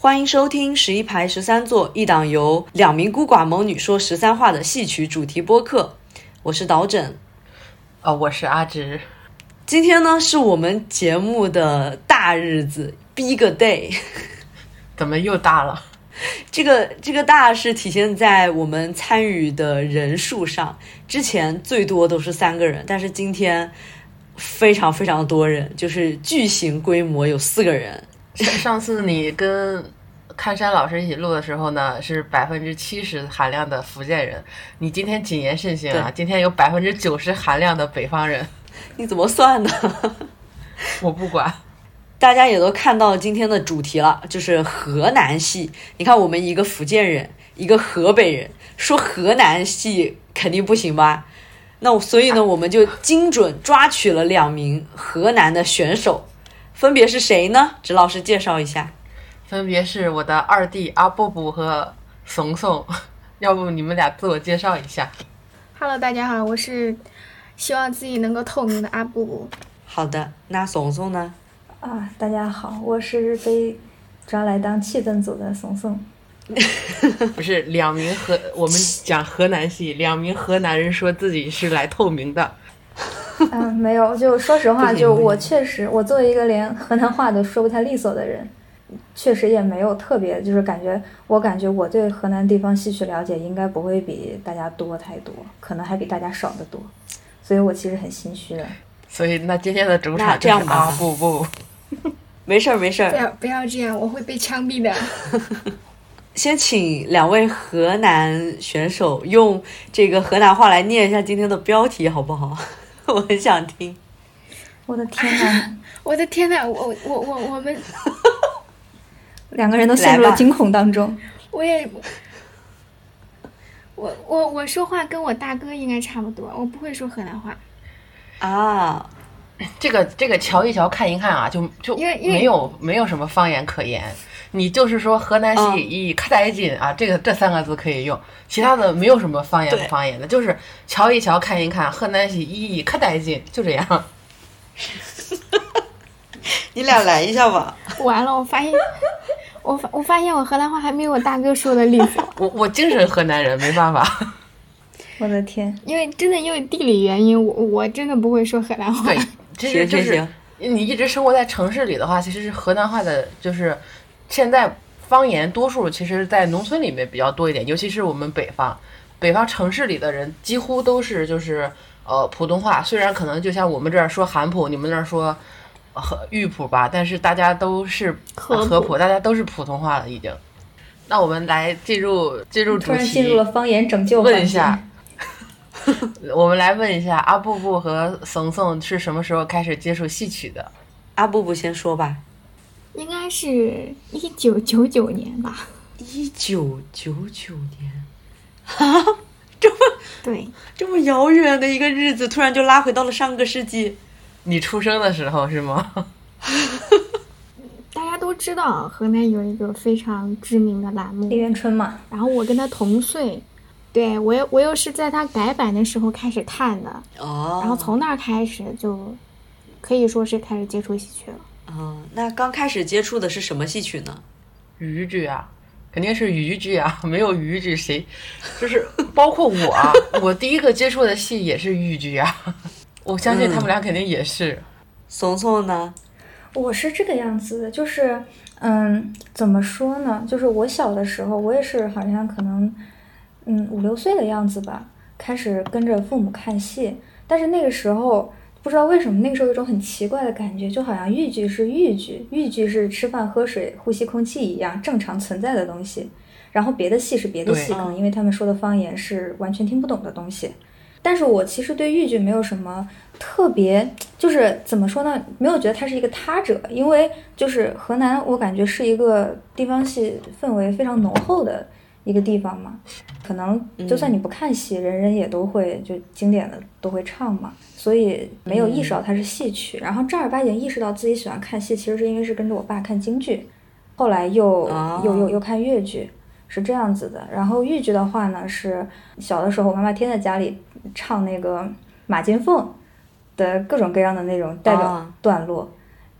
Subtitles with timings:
[0.00, 5.96] 欢迎收听十一排十三座一档由两名孤寡猛女说十三话的戏曲主题播客。
[6.44, 7.16] 我是导枕，
[8.02, 9.00] 哦，我是阿直。
[9.66, 13.92] 今天呢是我们节目的大日子，Big Day。
[14.96, 15.82] 怎么又大了？
[16.52, 20.78] 这个这个大是体现在我们参与的人数上。
[21.08, 23.68] 之前最多都是三个人，但是今天
[24.36, 28.04] 非常非常多人，就是巨型规模，有四个人。
[28.44, 29.84] 上次你跟
[30.36, 34.42] 看山老师一起录的时候呢，是百分之七十含量的福建人。
[34.78, 36.10] 你今天谨言慎行啊！
[36.14, 38.46] 今天有百分之九十含量的北方人。
[38.96, 39.70] 你怎么算的？
[41.00, 41.52] 我不管。
[42.20, 45.70] 大家也都看到今天的主题了，就是河南系。
[45.96, 51.26] 你看，我们一个福建人，一个河北人，说河南系肯定不行吧？
[51.80, 56.28] 那所以呢，我们就精准抓取了两名河南的选手，
[56.78, 57.72] 分别是谁呢？
[57.82, 58.92] 指老师介绍一下。
[59.44, 61.92] 分别是我的二弟阿布布和
[62.24, 62.86] 怂怂，
[63.40, 65.10] 要不你们俩自我介绍一下
[65.76, 66.96] ？Hello，大家好，我是
[67.56, 69.50] 希望自己能够透明的阿布布。
[69.86, 71.34] 好的，那怂怂呢？
[71.80, 73.76] 啊，大家好，我是被
[74.24, 75.98] 抓来当气氛组的怂怂。
[77.34, 82.54] 不是两名河，我们讲河南戏，两名河南人说自己是来透明的。
[83.52, 88.48] 嗯，没有，就说实话，就我确实，我作为一个连河南话都说不太利索的人，
[89.14, 96.80] 确实也没有特别，就是感觉，我感觉我对河南地方戏曲了解应该不会比大家多太多，可能还比大家少得多，
[97.42, 98.66] 所以我其实很心虚的。
[99.08, 101.46] 所以，那今天的主场就是阿布布。
[102.44, 103.10] 没事儿，没事儿。
[103.10, 104.92] 不要不要这样，我会被枪毙的。
[106.34, 109.60] 先请两位河南选手用
[109.92, 112.56] 这个河南话来念一下今天的标题，好不好？
[113.14, 113.96] 我很想听。
[114.86, 115.76] 我的天哪！
[116.04, 116.66] 我的天哪！
[116.66, 117.76] 我我我我们
[119.50, 121.16] 两个人都陷入了惊恐当中。
[121.50, 121.88] 我也，
[123.94, 127.56] 我我我说话跟我大哥应该差不多，我不会说河南话。
[128.46, 129.10] 啊。
[129.80, 134.04] 这个这个瞧一瞧看一看啊，就就没有没有什么方言可言。
[134.52, 143.86] 你就是说河南戏以可带劲啊，这个这三个字可以用，其他的没有什么方言不方言的，就是瞧一瞧看一看，河南戏以可带劲，就这样。
[146.74, 147.76] 你俩来一下吧。
[148.00, 148.72] 完了，我发现
[149.62, 152.26] 我发我发现我河南话还没有我大哥说的利索。
[152.38, 154.06] 我我精神河南人，没办法。
[155.18, 159.12] 我的天，因为真的因为地理原因，我我真的不会说河南话。
[159.12, 159.18] 对。
[159.58, 160.24] 其实就是
[160.58, 163.76] 你一直生活在城市里的话，其实是河南话的，就是
[164.28, 164.76] 现在
[165.08, 168.78] 方言多数其实，在农村里面比较多一点，尤其是我们北方，
[169.18, 171.70] 北方城市里的人几乎都是就是
[172.04, 175.34] 呃普通话，虽然可能就像我们这儿说韩普，你们那儿说
[175.94, 180.32] 和豫普吧，但是大家都是合普，大家都是普通话了已经。
[181.08, 184.78] 那我们来进入进入突然，进入了方言拯救问一下。
[186.34, 190.70] 我们来问一下阿布布和怂怂是什么时候开始接触戏曲的？
[191.14, 192.14] 阿布布先说吧。
[192.98, 195.68] 应该是一九九九年吧。
[195.98, 198.04] 一九九九年，
[198.64, 199.04] 哈，
[199.60, 199.76] 这么
[200.24, 203.96] 对，这么遥远的一个日子，突然就拉回到了上个世纪。
[204.42, 205.92] 你出生的时候是吗？
[207.94, 213.40] 大家都知道河南有一个非常知名的栏目《李元春》嘛，然后我跟他同岁。
[213.92, 219.14] 对我又我又是在他改版的时候开始看的，哦，然后从那儿开始就，
[219.80, 221.38] 可以说是开始接触戏曲了。
[221.68, 224.22] 哦，那刚开始接触的是什么戏曲呢？
[224.78, 225.48] 豫剧啊，
[225.92, 228.04] 肯定是豫剧啊， 没有豫剧谁？
[228.60, 229.92] 就是包括我，
[230.22, 232.36] 我第一个接触的戏也是豫剧啊。
[233.04, 234.58] 我相信他们俩肯定也是。
[235.08, 235.94] 怂怂呢？
[236.54, 238.22] 我是这个样子的，就是
[238.60, 240.24] 嗯，怎么说呢？
[240.28, 242.74] 就是我小的时候，我也是好像可能。
[243.50, 244.86] 嗯，五六岁的样子吧，
[245.16, 246.94] 开始跟着父母看戏。
[247.26, 248.30] 但是那个时候
[248.68, 256.10] 不知道为什么，那个时候有一种很奇怪的感觉，就好像豫剧是豫剧，豫剧是吃饭喝水、呼吸空气一样正常存在的东西。
[256.52, 260.50] 然后别的戏是别的戏，可能因为他们说的方言是完全听不懂的东西。
[261.00, 262.86] 但是我其实对豫剧没有什么
[263.18, 263.88] 特别，
[264.18, 265.24] 就是怎么说呢？
[265.38, 271.66] 没有觉得它是一个他者，因为就是河南，我感觉是一个地方戏氛围非常浓厚的。
[272.08, 272.80] 一个地方嘛，
[273.22, 279.76] 可能就算你不看戏，人人也都会就经典的都会唱嘛，所以没有意识到它是戏曲。
[279.76, 283.46] 然后正儿八经意识到自己喜欢看戏，其实是因为是跟着我爸看京剧，
[283.94, 284.70] 后来又
[285.04, 286.08] 又又又看越剧，
[286.46, 287.28] 是这样子的。
[287.30, 288.86] 然后豫剧的话呢，是
[289.18, 290.56] 小的时候我妈妈天天在家里
[290.94, 291.70] 唱那个
[292.06, 292.66] 马金凤
[293.36, 295.70] 的各种各样的那种代表段落，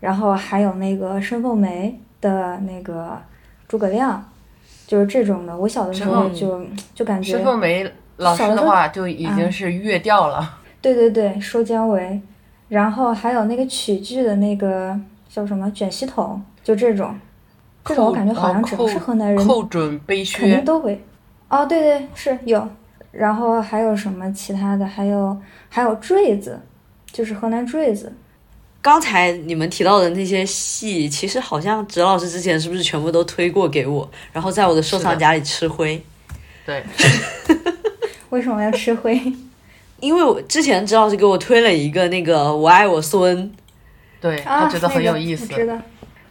[0.01, 3.19] 然后还有那个申凤梅的那个。
[3.67, 4.27] 诸葛亮，
[4.89, 5.55] 就是这种的。
[5.55, 6.65] 我小的时候嗯就
[6.95, 10.59] 就感觉陈凤梅老师的话就已经是乐调了。
[10.81, 12.21] 对对对，收姜维，
[12.69, 14.99] 然后还有那个曲剧的那个
[15.29, 17.15] 叫什么卷席筒，就这种，
[17.85, 21.05] 这种我感觉好像只要是河南人寇准悲肯定，都会。
[21.49, 22.67] 哦，对对是有，
[23.11, 24.87] 然后还有什么其他的？
[24.87, 25.37] 还有
[25.69, 26.59] 还有坠子，
[27.13, 28.13] 就是河南坠子。
[28.81, 36.01] 刚才你们提到的那些戏，其实好像哲老师之前是不是全部都推过给我，然后在我的收藏夹里吃灰？
[36.65, 36.83] 对，
[38.31, 39.21] 为什么要吃灰？
[40.01, 43.37] 因为我之前哲老师给我推了一个那个《我爱我孙》，
[44.21, 45.47] 对啊，他觉得很有意那思。
[45.49, 45.79] 个我知道。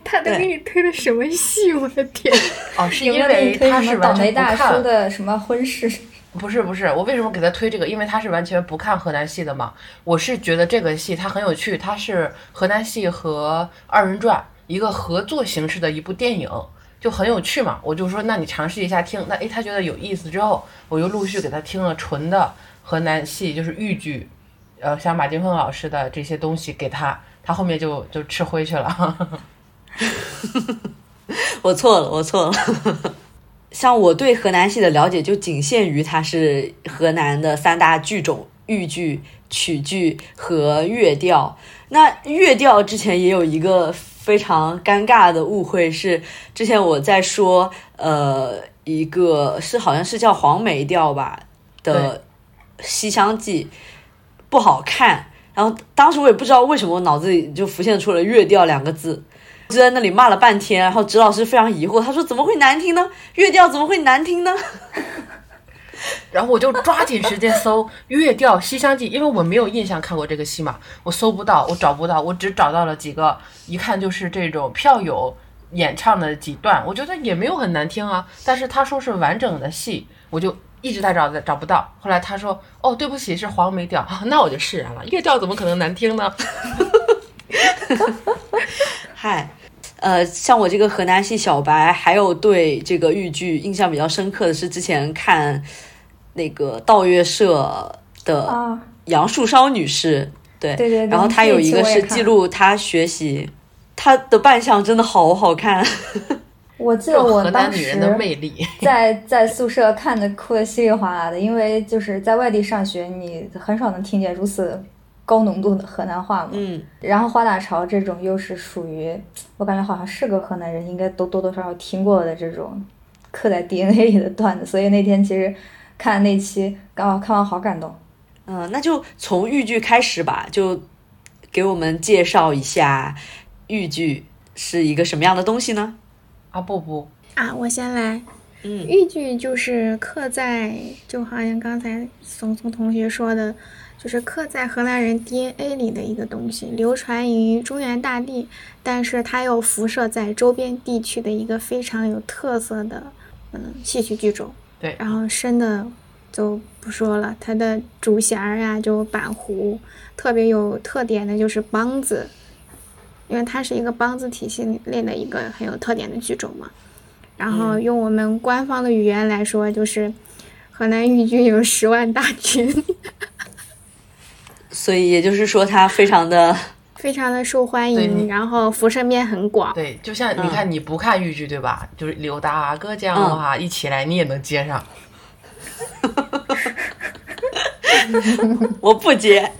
[0.09, 1.73] 他都给你推的什么戏？
[1.73, 2.33] 我的天！
[2.77, 5.91] 哦，是因为他是倒霉大叔的什么婚事？
[6.33, 7.87] 不是不是，我为什么给他推这个？
[7.87, 9.73] 因为他是完全不看河南戏的嘛。
[10.03, 16.49] 我是觉得这个戏它很有趣，它是河南戏和二人转一个合作形式的一部电影，
[16.99, 17.79] 就很有趣嘛。
[17.81, 22.53] 我就说，那你尝试一下听，那诶，他觉得有意思之后，我又陆续给他听了纯的
[22.83, 24.29] 河南戏，就是豫剧，
[24.79, 29.29] 呃，像马金凤老师的这些东西给他，他后面就就吃灰去了。
[31.63, 32.53] 我错了，我错了。
[33.77, 39.21] 像我对河南戏的了解就仅限于它是河南的三大剧种：豫剧、
[39.51, 41.55] 曲剧和越调。
[41.89, 46.23] 那越调之前也有一个非常尴尬的误会，是
[46.55, 51.41] 之前我在说，呃，一个是好像是叫黄梅调吧
[51.83, 52.23] 的
[52.83, 53.65] 《西厢记》
[54.49, 59.21] 不好看，然后当时我也不知道为什么我脑子里就浮现出了越调两个字。
[59.69, 63.09] 就在那里骂了半天，然后指老师非常疑惑，他说：“怎么会难听呢？
[63.35, 64.55] 乐调怎么会难听呢
[66.31, 73.35] 然后我就抓紧时间搜《乐调《西厢记》，因为我没有印象看过这个戏嘛，我搜不到，我找不到，我只找到了几个，
[73.65, 75.35] 一看就是这种票友
[75.71, 78.25] 演唱的几段，我觉得也没有很难听啊。
[78.45, 81.91] 但是他说是完整的戏，我就一直在找，找不到。
[81.99, 84.01] 后来他说：“哦，对不起，是黄梅调。
[84.01, 86.31] 啊”那我就释然了，乐调怎么可能难听呢？？”
[89.13, 89.49] 嗨，
[89.99, 95.61] 呃，像我这个河南系小白，还有对这个豫剧印象比较深刻的是之前看
[96.33, 97.91] 那个道月社
[98.25, 100.29] 的啊，杨树梢女士，
[100.59, 103.49] 对对对对然后她有一个是记录她学习，
[103.95, 105.85] 她的扮相真的好好看。
[106.77, 108.53] 我记得我种河南当时女人的魅力。
[108.85, 114.79] 在在宿舍看的哭的稀里哗啦的，因为就是在外地上学，你很少能听见如此
[115.27, 116.51] 高浓度的河南话嘛。
[116.53, 119.13] 嗯，然后花大潮这种又是属于，
[119.57, 122.81] 我感觉好像是个河南人应该都多多少少听过的这种
[123.29, 125.53] 刻在 DNA 里的段子，所以那天其实
[125.97, 127.93] 看那期，刚好看完好感动。
[128.45, 130.81] 嗯、那就从豫剧开始吧，就
[131.51, 133.13] 给我们介绍一下
[133.67, 134.23] 豫剧
[134.55, 135.95] 是一个什么样的东西呢？
[136.51, 138.21] 啊不不，啊，我先来。
[138.63, 140.73] 嗯豫剧就是刻在，
[141.07, 143.53] 就好像刚才松松同学说的，
[143.97, 148.47] 就是刻在河南人 DNA 里的一个东西，流传于中原大地，
[148.83, 153.11] 但是它又辐射在周边地区的一个非常有特色的
[153.53, 154.53] 嗯戏曲剧种。
[154.79, 155.87] 对然后深的
[156.31, 159.79] 就不说了，它的主弦儿呀，就板胡，
[160.15, 162.27] 特别有特点的就是梆子，
[163.27, 166.69] 因为它是一个梆子体系内的一个很有特点的剧种嘛。
[167.35, 170.13] 然后用我们官方的语言来说，就是
[170.71, 172.71] 河南豫剧有十万大军，
[174.87, 176.57] 所以也就是说，它非常的
[176.95, 179.73] 非常的受欢迎，然后辐射面很广。
[179.73, 181.85] 对，就像你看，你不看豫剧对吧？
[181.97, 184.81] 就是刘大哥这样的话、一起来，你也能接上。
[188.79, 189.51] 我不接。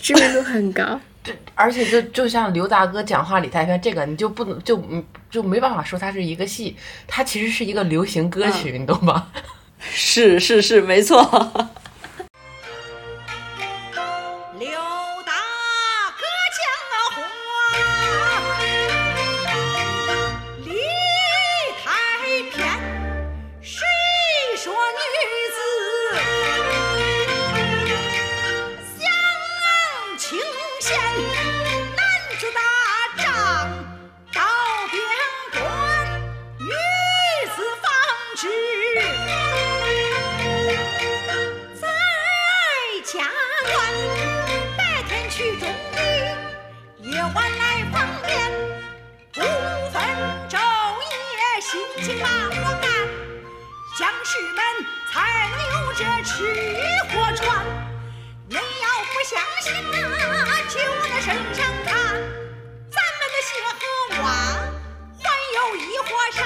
[0.00, 0.98] 知名度很高。
[1.54, 6.74] 而且就就像刘大哥讲话李太偏这个，你就不能就嗯就没办法说它是一个戏，
[7.06, 9.26] 它其实是一个流行歌曲，你懂吗？
[9.78, 11.20] 是是是，没错。
[30.96, 32.02] 男
[32.38, 32.60] 子打
[33.22, 33.24] 仗
[34.32, 34.40] 到
[34.90, 34.94] 边
[35.52, 35.62] 关
[36.58, 36.70] 女
[37.54, 37.84] 子纺
[38.36, 38.42] 织
[41.80, 41.82] 在
[43.04, 43.12] 家
[43.68, 43.72] 园
[44.76, 45.96] 白天去种地
[47.08, 47.94] 夜晚来纺
[48.26, 48.32] 棉
[49.32, 49.40] 不
[49.90, 50.00] 分
[50.48, 51.70] 昼夜辛
[52.04, 52.84] 勤把活干
[53.98, 54.62] 将士们
[55.12, 55.14] 才
[55.50, 56.32] 能有这吃
[57.08, 57.44] 和穿
[58.48, 58.60] 你要
[59.12, 59.72] 不相信
[60.04, 60.23] 啊
[60.74, 61.94] 去我那身上看，
[62.90, 63.80] 咱们的血和
[64.24, 64.26] 王，
[65.22, 66.42] 还有一伙山，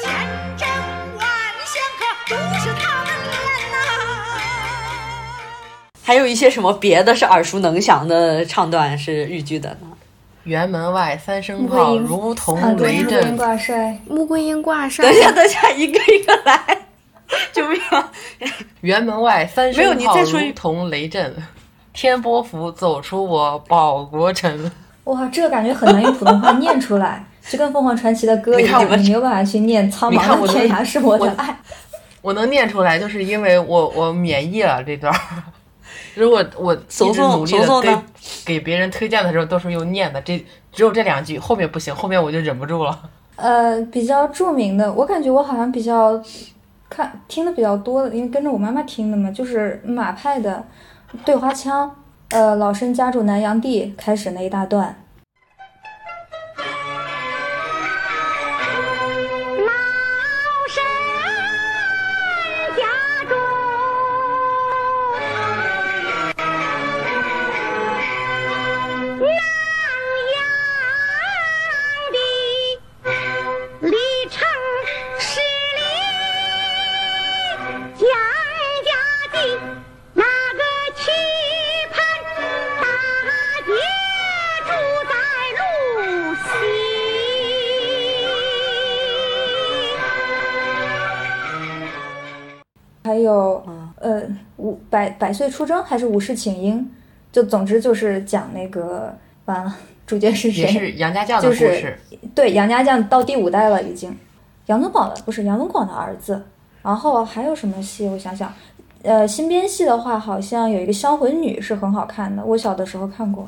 [0.00, 0.08] 千
[0.56, 0.66] 真
[1.18, 1.28] 万
[1.66, 3.36] 确可都是他们练
[3.70, 3.76] 呐。
[6.02, 9.88] 还有一些什么别的是耳熟能详的唱段是豫剧的呢？
[10.46, 13.12] 辕门外三声炮，如同雷震。
[13.12, 15.04] 穆桂英挂帅，穆桂英挂帅。
[15.04, 16.78] 等一下，等一下，一个一个来，
[17.52, 17.78] 救命！
[18.84, 21.36] 辕门外三声炮，如同雷震。
[22.00, 24.70] 天波府走出我保国城。
[25.02, 31.58] 哇，这个感觉很难用普通话念出来， 就跟凤凰传奇的歌一样，我你没有办法去念“苍你看我的茫的天涯是我的爱
[32.22, 35.18] 我能念出来，就是因为我我免疫了这段儿。
[36.14, 37.98] 如果我一直努力的给
[38.44, 40.38] 给别人推荐的时候，都是用念的，这
[40.70, 42.96] 只有这两句，后面不行，后面我就忍不住了。”。
[43.34, 46.22] 呃，比较著名的，我感觉我好像比较
[46.88, 50.64] 看听的比较多的，因为跟着我妈妈听的嘛，就是马派的
[51.24, 51.94] 对花腔，
[52.30, 54.94] 呃，老身家住南阳地开始那一大段。
[95.18, 96.86] 百百岁出征还是武士请缨，
[97.30, 100.92] 就总之就是讲那个完了主角是也是谁？
[100.92, 101.98] 杨家将的故就是事，
[102.34, 104.16] 对杨家将到第五代了已经，
[104.66, 106.42] 杨宗保的不是杨宗广的儿子。
[106.80, 108.06] 然后还有什么戏？
[108.06, 108.50] 我想想，
[109.02, 113.46] 呃，新编戏的话，好像有一个销魂女是很好看的，我小的时候看过。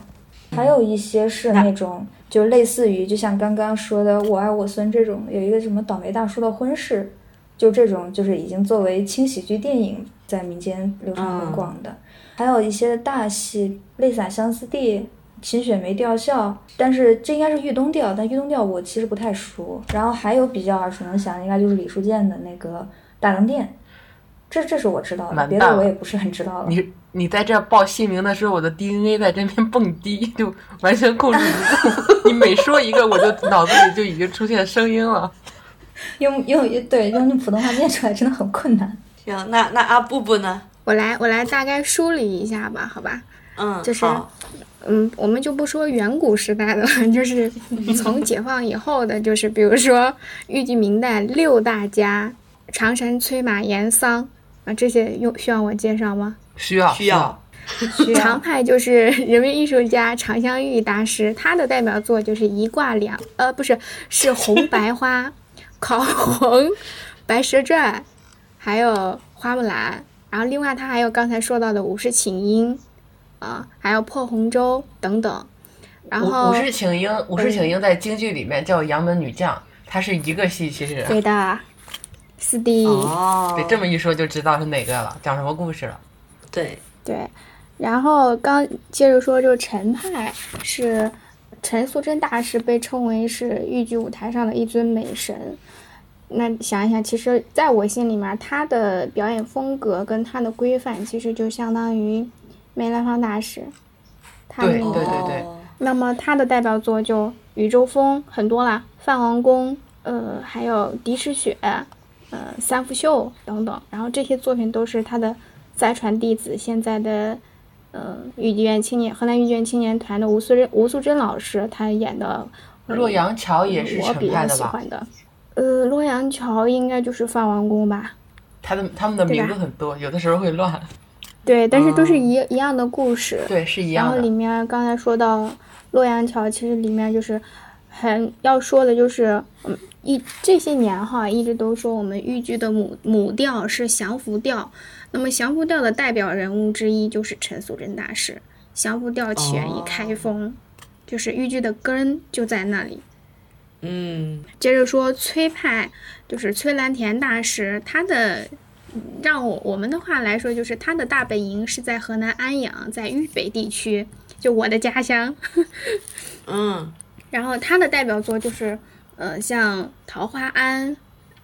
[0.51, 7.13] 还有一些是那种，就类似于，就像刚刚说的《我爱我孙》这种，有一个什么倒霉大叔的婚事，
[7.57, 11.95] 就这种就是已经作为轻喜剧电影在民间流传很广的。
[12.37, 14.99] 还有一些大戏，《泪洒相思地》
[15.43, 19.83] 《秦雪梅吊孝》，但是这应该是豫东调，但豫东调我其实不太熟。
[19.93, 22.79] 然后还有比较耳熟能详的，应该就是李书建的那个
[23.19, 23.65] 《大能殿》，
[24.49, 26.67] 这这是我知道的，别的我也不是很知道了。
[26.69, 32.23] 你你在这报姓名的时候，我的 DNA 在这边蹦迪，就完全控制不住。
[32.31, 35.31] 你每说一个，我就脑子里就已经出现声音了。
[36.21, 38.97] 用用对用普通话念出来真的很困难。
[39.25, 40.63] 行，那那阿布布呢？
[40.85, 43.21] 我来我来大概梳理一下吧，好吧？
[43.57, 44.07] 嗯，就是
[44.87, 47.51] 嗯，我们就不说远古时代的了， 就是
[47.97, 50.13] 从解放以后的，就是比如说
[50.47, 52.33] 豫剧明代六大家、
[52.73, 54.27] 常山催马严桑
[54.65, 56.37] 啊，这些用需要我介绍吗？
[56.57, 57.43] 需要需要。
[57.97, 65.31] 需要 常派就是人民艺术家常香玉大师，他的代表作就是一挂两，呃，不是，是红白花、
[65.79, 66.69] 烤红、
[67.27, 68.03] 白蛇传，
[68.63, 70.05] 还有花木兰。
[70.29, 72.79] 然后另外他还有刚才说到的武士请缨，
[73.41, 75.45] 啊、还有破红州等等。
[76.09, 81.05] 然后武武士请缨，武士请缨在京剧里面叫杨门女将，它是一个戏，其实。
[81.09, 81.59] 对的，
[82.39, 85.99] 是的，哦，对，这么一说就知道是哪个了，讲什么故事了。
[86.53, 87.29] 对，对，
[87.77, 91.11] 然后刚接着说，就是陈派是
[91.61, 95.57] 陈素贞大师被称为是豫剧舞台上的一尊美神。
[96.33, 102.25] 那想一想，其实在我心里面，他的表演风格跟他的规范，其实就相当于
[102.75, 103.63] 梅兰芳大师。
[104.49, 105.45] 他对那个对对
[105.79, 109.73] 那么他的代表作就《宇宙风》很多啦，《范王宫》
[110.03, 111.57] 呃，还有《狄赤雪》
[112.31, 113.83] 呃，《三福秀》等等。
[113.91, 115.35] 然后这些作品都是他的
[115.75, 117.37] 再传弟子，现在的
[117.91, 122.47] 呃豫剧院青年河南豫剧院青年团的吴素贞吴素珍老师他演的。
[122.87, 124.47] 呃洛阳桥也是陈我比较？
[124.49, 125.07] 喜欢的。
[125.55, 128.13] 呃，洛阳桥应该就是范王宫吧？
[128.63, 130.81] 他的他们的名字很多，有的时候会乱。
[131.45, 133.41] 对，但是都是哦一、一样的故事。
[133.49, 134.31] 对，是一样的然后里。
[134.31, 135.51] 面刚才说到
[135.91, 137.41] 洛阳桥，其实里面就是
[137.89, 144.71] 很要说的，就是嗯，一这些年哈，一直都说我们豫剧的母母调是降服调，
[145.11, 148.41] 那么降服调的代表人物之一就是陈素贞大师。
[148.75, 150.55] 降服调起源于开封，
[151.07, 153.01] 就是豫剧的根就在那里。
[153.83, 155.91] 嗯，接着说崔派，
[156.29, 158.47] 就是崔兰田大师，他的
[159.23, 164.07] 让我我们的话来说，就是他的大本营是在河南安阳，在豫北地区，
[164.39, 165.35] 就我的家乡。
[166.47, 166.93] 嗯，
[167.31, 168.79] 然后他的代表作就是，
[169.17, 170.91] 呃，像《桃花庵》、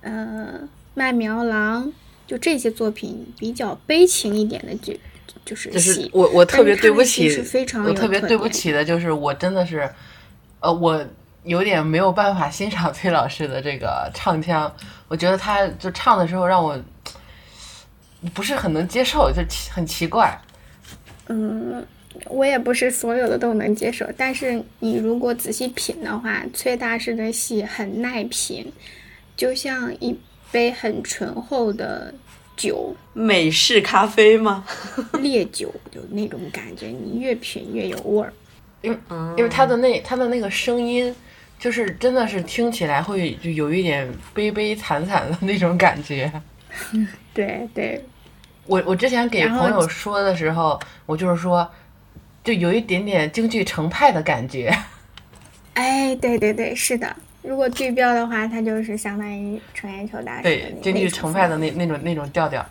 [0.00, 0.60] 呃，
[0.94, 1.86] 《麦苗郎》，
[2.26, 4.98] 就这些作品比较悲情一点的剧，
[5.44, 6.10] 就是就是戏。
[6.12, 9.88] 我我特别对不起是非，常我有特别对不起的就是我真的是，
[10.60, 11.06] 呃，我
[11.46, 14.70] 有点没有办法欣赏崔老师的这个唱腔，
[15.08, 16.78] 我觉得他就唱的时候让我
[18.34, 20.38] 不是很能接受，就奇很奇怪。
[21.28, 21.84] 嗯，
[22.26, 28.72] 我也不是所有的都能接受，但是你如果仔细品的话，崔大师的戏很耐品，
[29.36, 30.18] 就像一
[30.50, 32.12] 杯很醇厚的
[32.56, 34.64] 酒，美式咖啡吗？
[35.20, 38.32] 烈酒，就那种感觉，你越品越有味儿。
[38.82, 38.98] 因为
[39.36, 41.14] 因为他的那他的那个声音，
[41.58, 46.30] 就是真的是听起来会就有一点悲悲惨惨的那种感觉。
[47.32, 48.04] 对对，
[48.66, 51.68] 我我之前给朋友说的时候，我就是说，
[52.44, 54.76] 就有一点点京剧程派的感觉。
[55.74, 57.14] 哎，对对对，是的。
[57.42, 62.64] 如果对标的话，它就是相当于程砚秋大师对，京剧那种程派的那那种那种调调。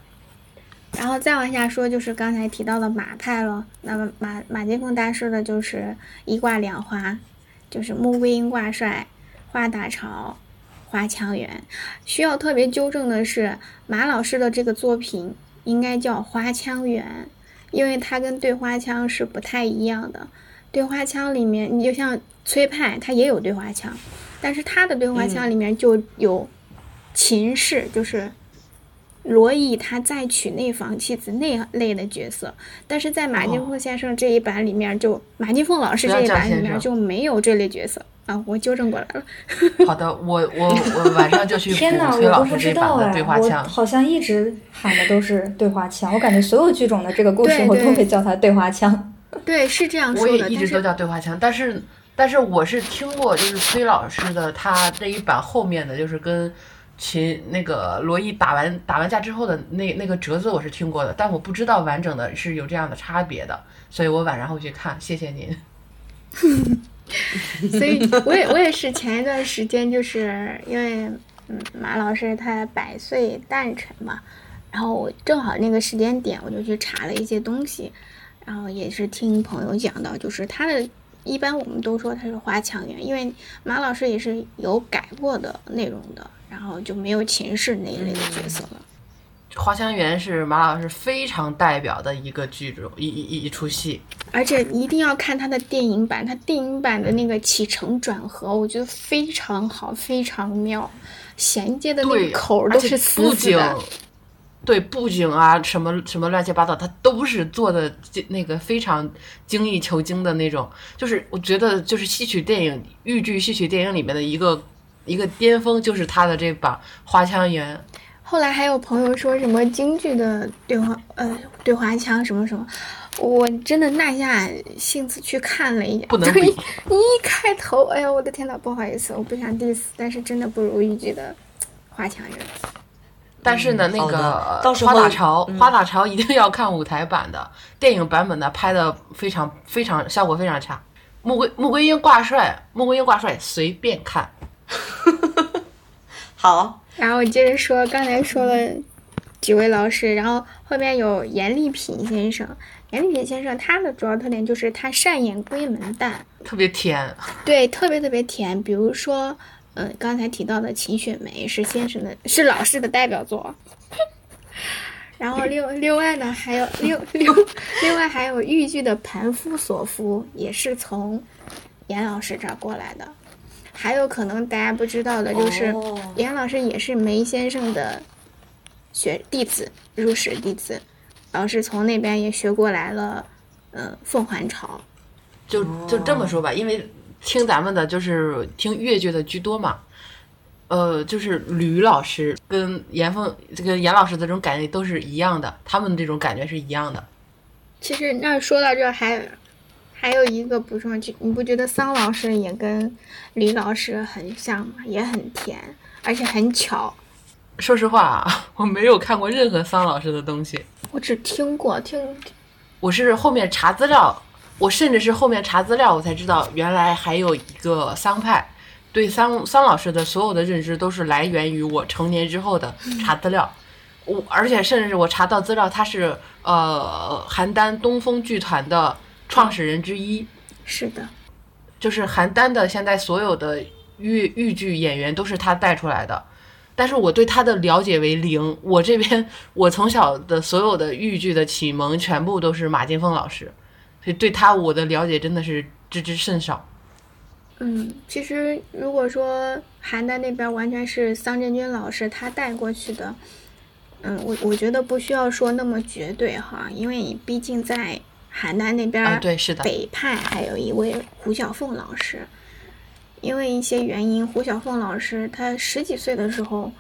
[0.97, 3.65] 然后再往下说，就是刚才提到的马派了。
[3.81, 7.17] 那么马马金凤大师的就是一挂两花，
[7.75, 9.05] 就是穆桂英挂帅、
[9.51, 10.37] 花大潮、
[10.85, 11.61] 花腔圆。
[12.05, 17.27] 需要特别纠正的是，马老师的这个作品应该叫花腔圆，
[17.71, 20.27] 因为它跟对花腔是不太一样的。
[20.71, 23.97] 对花腔里面，你就像崔派，他也有对花腔，
[24.39, 26.49] 但是他的对花腔里面就有
[27.13, 28.31] 秦氏，就是
[29.25, 32.53] 罗毅他再娶内房妻子那类的角色，
[32.87, 39.23] 但是在马金凤先生这一版里面就，马金凤老师这一版里面就没有这类角色啊，我纠正过来了。
[39.85, 40.67] 好的，我我
[40.97, 43.63] 我晚上就去补崔老我都不师这版的知道哎，我对话腔。
[43.67, 49.13] 好像一直喊的都是对话腔，我感觉所有剧种的这个故事我都对会叫它对话腔。
[49.43, 51.81] 对，是这样我说的，我也一直都叫对话腔，但是
[52.15, 56.51] 但是我是听过，就是崔老师的他这一版后面的就是跟
[56.97, 63.59] 秦那个罗毅打完打完架之后的那那个折子我是听过的，但我不知道完整的是有这样的差别的，
[63.89, 65.55] 所以我晚上会去看，谢谢您。
[67.71, 71.03] 所以我也我也是前一段时间就是因为
[71.47, 74.19] 嗯马老师他百岁诞辰嘛，
[74.71, 77.91] 然后我正好那个时间点我就去查了一些东西，
[78.43, 80.89] 然后也是听朋友讲到，就是他的
[81.23, 83.31] 一般我们都说他是花腔圆，因为
[83.63, 88.81] 马老师也是有改过的内容的，然后就没有秦氏那一类的角色了。
[89.55, 94.01] 花香园是马老师非常代表的一个剧种，一一一一出戏。
[94.33, 100.91] 而且一定要看他的电影版，他电影版的那个起承转合，我觉得非常好，非常妙，
[101.37, 103.79] 衔接的那对，个口儿都是死布景死的。，
[104.65, 107.95] 对布景啊，什么什么乱七八糟，他都是做的
[108.27, 109.09] 那个非常
[109.47, 110.69] 精益求精的那种。
[110.97, 114.61] 就是我觉得，就是戏曲电影、豫剧戏曲电影里面的一个
[115.05, 117.75] 一个巅峰，就是他的这把《花腔圆》。
[118.27, 122.65] 后来还有朋友说什么京剧的对话，呃，对花腔什么什么，
[123.19, 131.35] 我真的耐下性子去看了一眼，不能就一比一开头，哎呀，我的天呐，不好意思，我不想 diss，但是真的不如豫剧的
[131.89, 132.37] 花腔圆。
[133.43, 140.81] 但是呢，那个到时候花大潮，嗯花大潮一定要看舞台版的，电影版本的拍的非常非常效果非常差。
[141.21, 144.27] 穆桂穆桂英挂帅，穆桂英挂帅随便看。
[146.35, 148.55] 好，然后我接着说，刚才说了
[149.41, 152.47] 几位老师，然后后面有严立品先生。
[152.91, 158.61] 严立品先生他的主要特点就是他善演闺门旦，特别甜，对，特别特别甜。
[158.61, 159.35] 比如说，
[159.73, 163.53] 嗯、刚才提到的《秦雪梅》是先生的，是老师的代表作。
[165.17, 167.33] 然后另另外呢，还有另另
[167.81, 171.21] 另外还有豫剧的《盘夫索夫》，也是从
[171.87, 173.07] 严老师这儿过来的。
[173.75, 178.01] 还有可能大家不知道的就是，哦严老师也是梅先生的
[178.93, 180.81] 学弟子，入室弟子，
[181.31, 183.25] 然后是从那边也学过来了，
[183.71, 184.79] 嗯、凤还巢。
[185.47, 186.89] 就就这么说吧，因为
[187.21, 189.79] 听咱们的就是听越剧的居多嘛。
[190.67, 197.03] 呃，就是吕老师跟严凤这个严老师的这种感觉都是一样的，他们这种感觉是一样的。
[197.79, 199.21] 其实那说到这儿还
[200.05, 202.95] 还有一个补充，就你不觉得桑老师也跟
[203.33, 204.75] 李老师很像吗？
[204.85, 205.57] 也很甜，
[206.03, 206.93] 而且很巧。
[207.57, 211.99] 说实话啊，我没有看过任何桑老师的东西，我只听过听，
[212.79, 214.15] 我是后面查资料，
[214.59, 218.47] 我甚至是后面查资料，我才知道原来还有一个桑派。
[218.93, 222.71] 对桑桑老师的所有的认知都是来源于我成年之后的
[223.03, 223.51] 查资料，
[224.05, 228.95] 我而且甚至是我查到资料，他是呃邯郸东风剧团的
[229.27, 230.25] 创始人之一，
[230.65, 231.07] 是的，
[231.79, 233.63] 就是邯郸的现在所有的
[233.97, 236.23] 豫豫剧演员都是他带出来的，
[236.75, 238.57] 但是我对他的了解为零。
[238.61, 243.51] 我这边 我从小的所有的豫剧的启蒙全部都是马金凤老师，
[244.03, 246.67] 所以对他我的了解真的是知之甚少。
[247.59, 253.15] 嗯，其实如果说邯郸那边完全是桑振军老师他带过去的，
[254.01, 258.01] 嗯，我我觉得不需要说那么绝对哈，因为你毕竟在
[258.37, 262.27] 邯郸那边啊，对，是的，北派还有一位胡小凤老师，
[263.21, 266.71] 因为一些原因，胡小凤老师他十几岁的时候，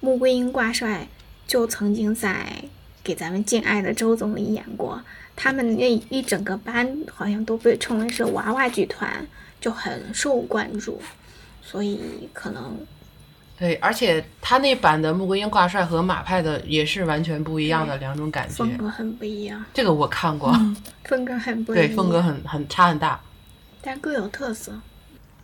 [0.00, 1.06] 穆桂英挂帅
[1.46, 2.46] 就曾经在
[3.04, 5.02] 给咱们敬爱的周总理演过，
[5.36, 9.26] 他们那一整个班好像都被称为是娃娃剧团，
[9.60, 11.00] 就很受关注，
[11.62, 12.74] 所以可能
[13.62, 18.54] 对，而且他那版的穆桂英挂帅和马派的也是完全不一样的两种感觉。
[18.56, 20.52] 风格很不一样，这个我看过，
[21.06, 23.20] 风格很不一样，对，风格很很差很大，
[23.80, 24.72] 但各有特色。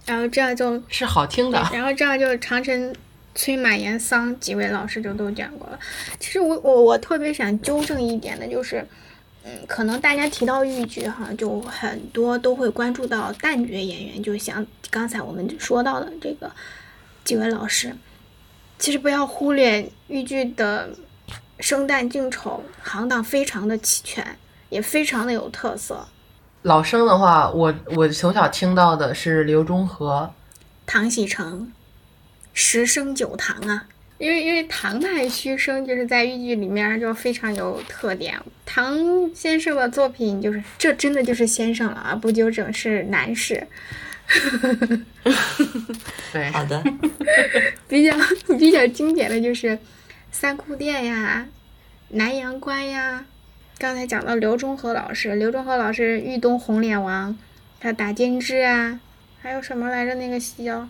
[0.04, 1.64] 然后这样就是好听的。
[1.72, 2.92] 然后这样就长城、
[3.36, 5.78] 崔马延桑几位老师就都讲过了。
[6.18, 8.84] 其实我我我特别想纠正一点的就是，
[9.44, 16.50] 嗯，可能大家提到豫剧哈，就很多都会关注到旦角演员，就像刚才我们说到的这个
[17.22, 17.94] 几位老师。
[18.78, 20.90] 其实不要忽略豫剧的
[21.58, 24.24] 生旦净丑行当非常的齐全，
[24.68, 26.06] 也非常的有特色。
[26.62, 30.32] 老生的话，我我从小听到的是刘忠和、
[30.86, 31.72] 唐喜成、
[32.52, 33.86] 十生九堂啊，
[34.18, 38.40] 因为因为唐派虚生就是在豫剧里面就非常有特点。
[38.64, 38.96] 唐
[39.34, 43.66] 先生的作品就是这真的就是先生了啊，不纠正是男士。
[46.32, 46.82] 对，好的，
[47.88, 48.14] 比较
[48.58, 49.78] 比较经典的就是
[50.30, 51.46] 三库店呀、
[52.10, 53.24] 南阳关呀。
[53.78, 57.36] 刚才讲到刘忠和老师，刘忠和老师豫东红脸王，
[57.80, 58.98] 他打金枝啊，
[59.40, 60.14] 还有什么来着？
[60.16, 60.88] 那个戏叫，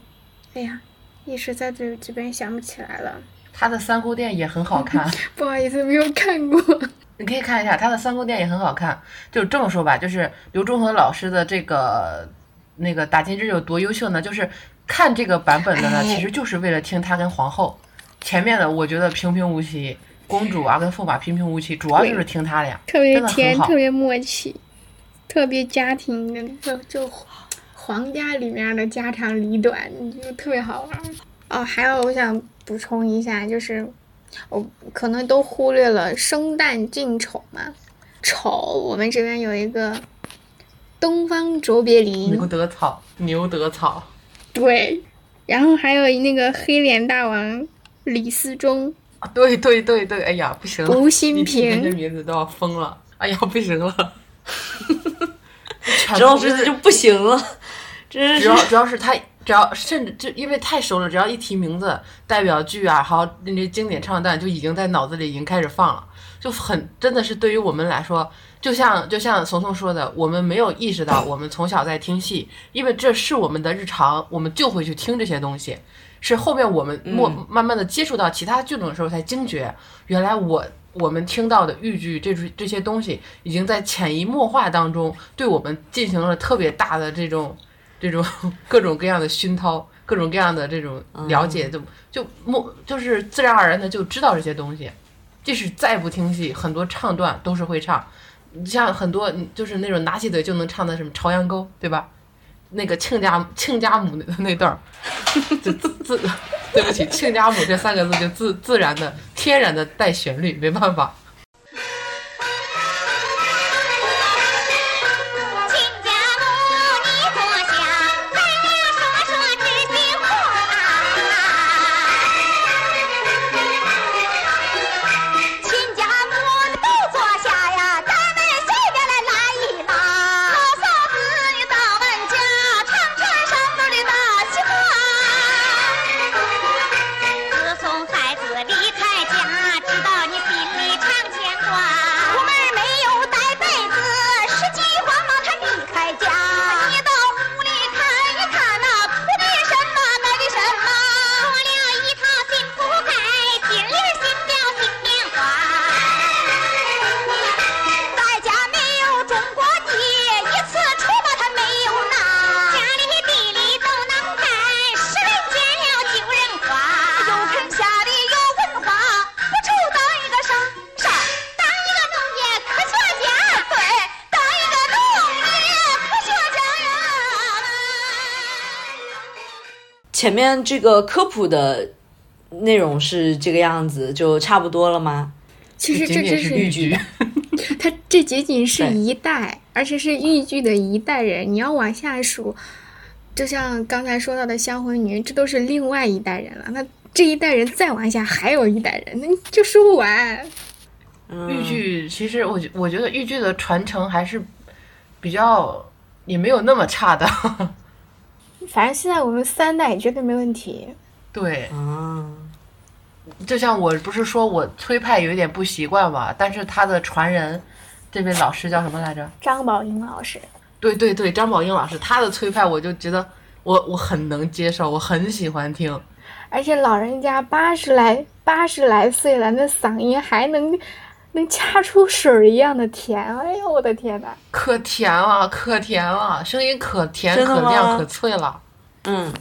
[0.54, 0.80] 哎呀，
[1.26, 3.20] 一时在这这边想不起来了。
[3.52, 6.60] 他的三姑店也很好看，不好意思，没有看过。
[7.18, 8.98] 你可以看一下他的三姑店也很好看。
[9.30, 12.26] 就这么说吧，就是刘忠和老师的这个
[12.78, 14.22] 那个打金枝有多优秀呢？
[14.22, 14.48] 就是
[14.86, 17.78] 看这个版本的呢，其实就是为了听他跟皇后。
[18.20, 23.76] 前面的我觉得平平无奇，公主啊跟驸马平平无奇，主要就是听他俩，特别甜，特。
[23.76, 24.56] 别默契，
[25.28, 27.10] 特别家庭的，就就
[27.74, 29.88] 皇家里面的家长里短，
[30.20, 31.00] 就特别好玩。
[31.48, 33.88] 哦，还有我想补充一下，就是
[34.48, 37.62] 我可能都忽略了生旦净丑嘛。
[38.20, 38.50] 丑，
[38.84, 39.96] 我们这边有一个
[41.00, 44.02] 东方卓别林，牛德草，牛德草，
[44.52, 45.00] 对，
[45.46, 47.66] 然后还有那个黑脸大王
[48.04, 51.82] 李思忠，啊对对对对，哎呀，不行了，吴新平。
[51.82, 53.94] 这名字都要疯了，哎呀，不行了。
[55.82, 57.40] 全石老部师就不行了，
[58.10, 58.42] 真是。
[58.42, 66.04] 主要主要是他，只要甚至就因为太熟了，只要一提名字，代表剧啊，还有那些经典唱段，就已经在脑子里已经开始放了，
[66.40, 75.78] 就很真的是对于我们来说，就像就像怂怂说的，我们没有意识到我们从小在听戏，因为这是我们的日常，我们就会去听这些东西。
[76.20, 79.72] 是后面我们默慢慢的接触到其他剧种的时候才惊觉，
[80.08, 87.56] 原来我我们听到的豫剧这这些东西，已经在潜移默化当中对我们进行了特别大的这种
[88.00, 88.24] 这种
[88.66, 94.90] 各种各样的熏陶，各种各样的这种了解，就就默就是自然而然的就知道这些东西。
[95.44, 98.04] 即使再不听戏，很多唱段都是会唱。
[98.58, 102.08] 你像很多就是那种拿起嘴就能唱的什么《朝阳沟》，对吧？
[102.70, 104.78] 那个亲家亲家母的那段儿，
[105.62, 106.18] 就自自，
[106.74, 111.14] 对不起，亲家母这三个字就自自然的、天然的带旋律，没办法。
[180.18, 181.90] 前面这个科普的
[182.50, 185.32] 内容是这个样子，就差不多了吗？
[185.76, 186.98] 其实这仅仅是是豫剧，
[187.78, 191.54] 它这仅仅是一代，而且是豫剧的一代人。
[191.54, 192.52] 你要往下数，
[193.36, 196.64] 就像刚才说到的香魂女，这都是另外一代人了。
[196.72, 200.44] 那这一代人再往下还有一代人，那就说不完。
[201.28, 204.42] 嗯 豫剧其实我觉我觉得豫剧的传承还是
[205.20, 205.88] 比较
[206.26, 207.24] 也没有那么差的。
[208.70, 210.88] 反正现在我们三代绝对没问题。
[211.32, 212.24] 对，啊，
[213.46, 217.60] 就像我不是说我崔派有一点不习惯嘛，但是他的传人
[218.10, 219.28] 这位老师叫什么来着？
[219.40, 220.40] 张宝英老师，
[220.80, 223.26] 对对对，张宝英老师，他的崔派我就觉得
[223.62, 226.00] 我我很能接受，我很喜欢听。
[226.50, 230.78] 而且老人家八十来八十来岁了，那嗓音还能
[231.32, 234.28] 能掐出水儿一样的甜，哎呦我的天呐！
[234.50, 238.60] 可甜了，可甜了，声音可甜、可亮、可脆了。
[239.04, 239.32] 嗯，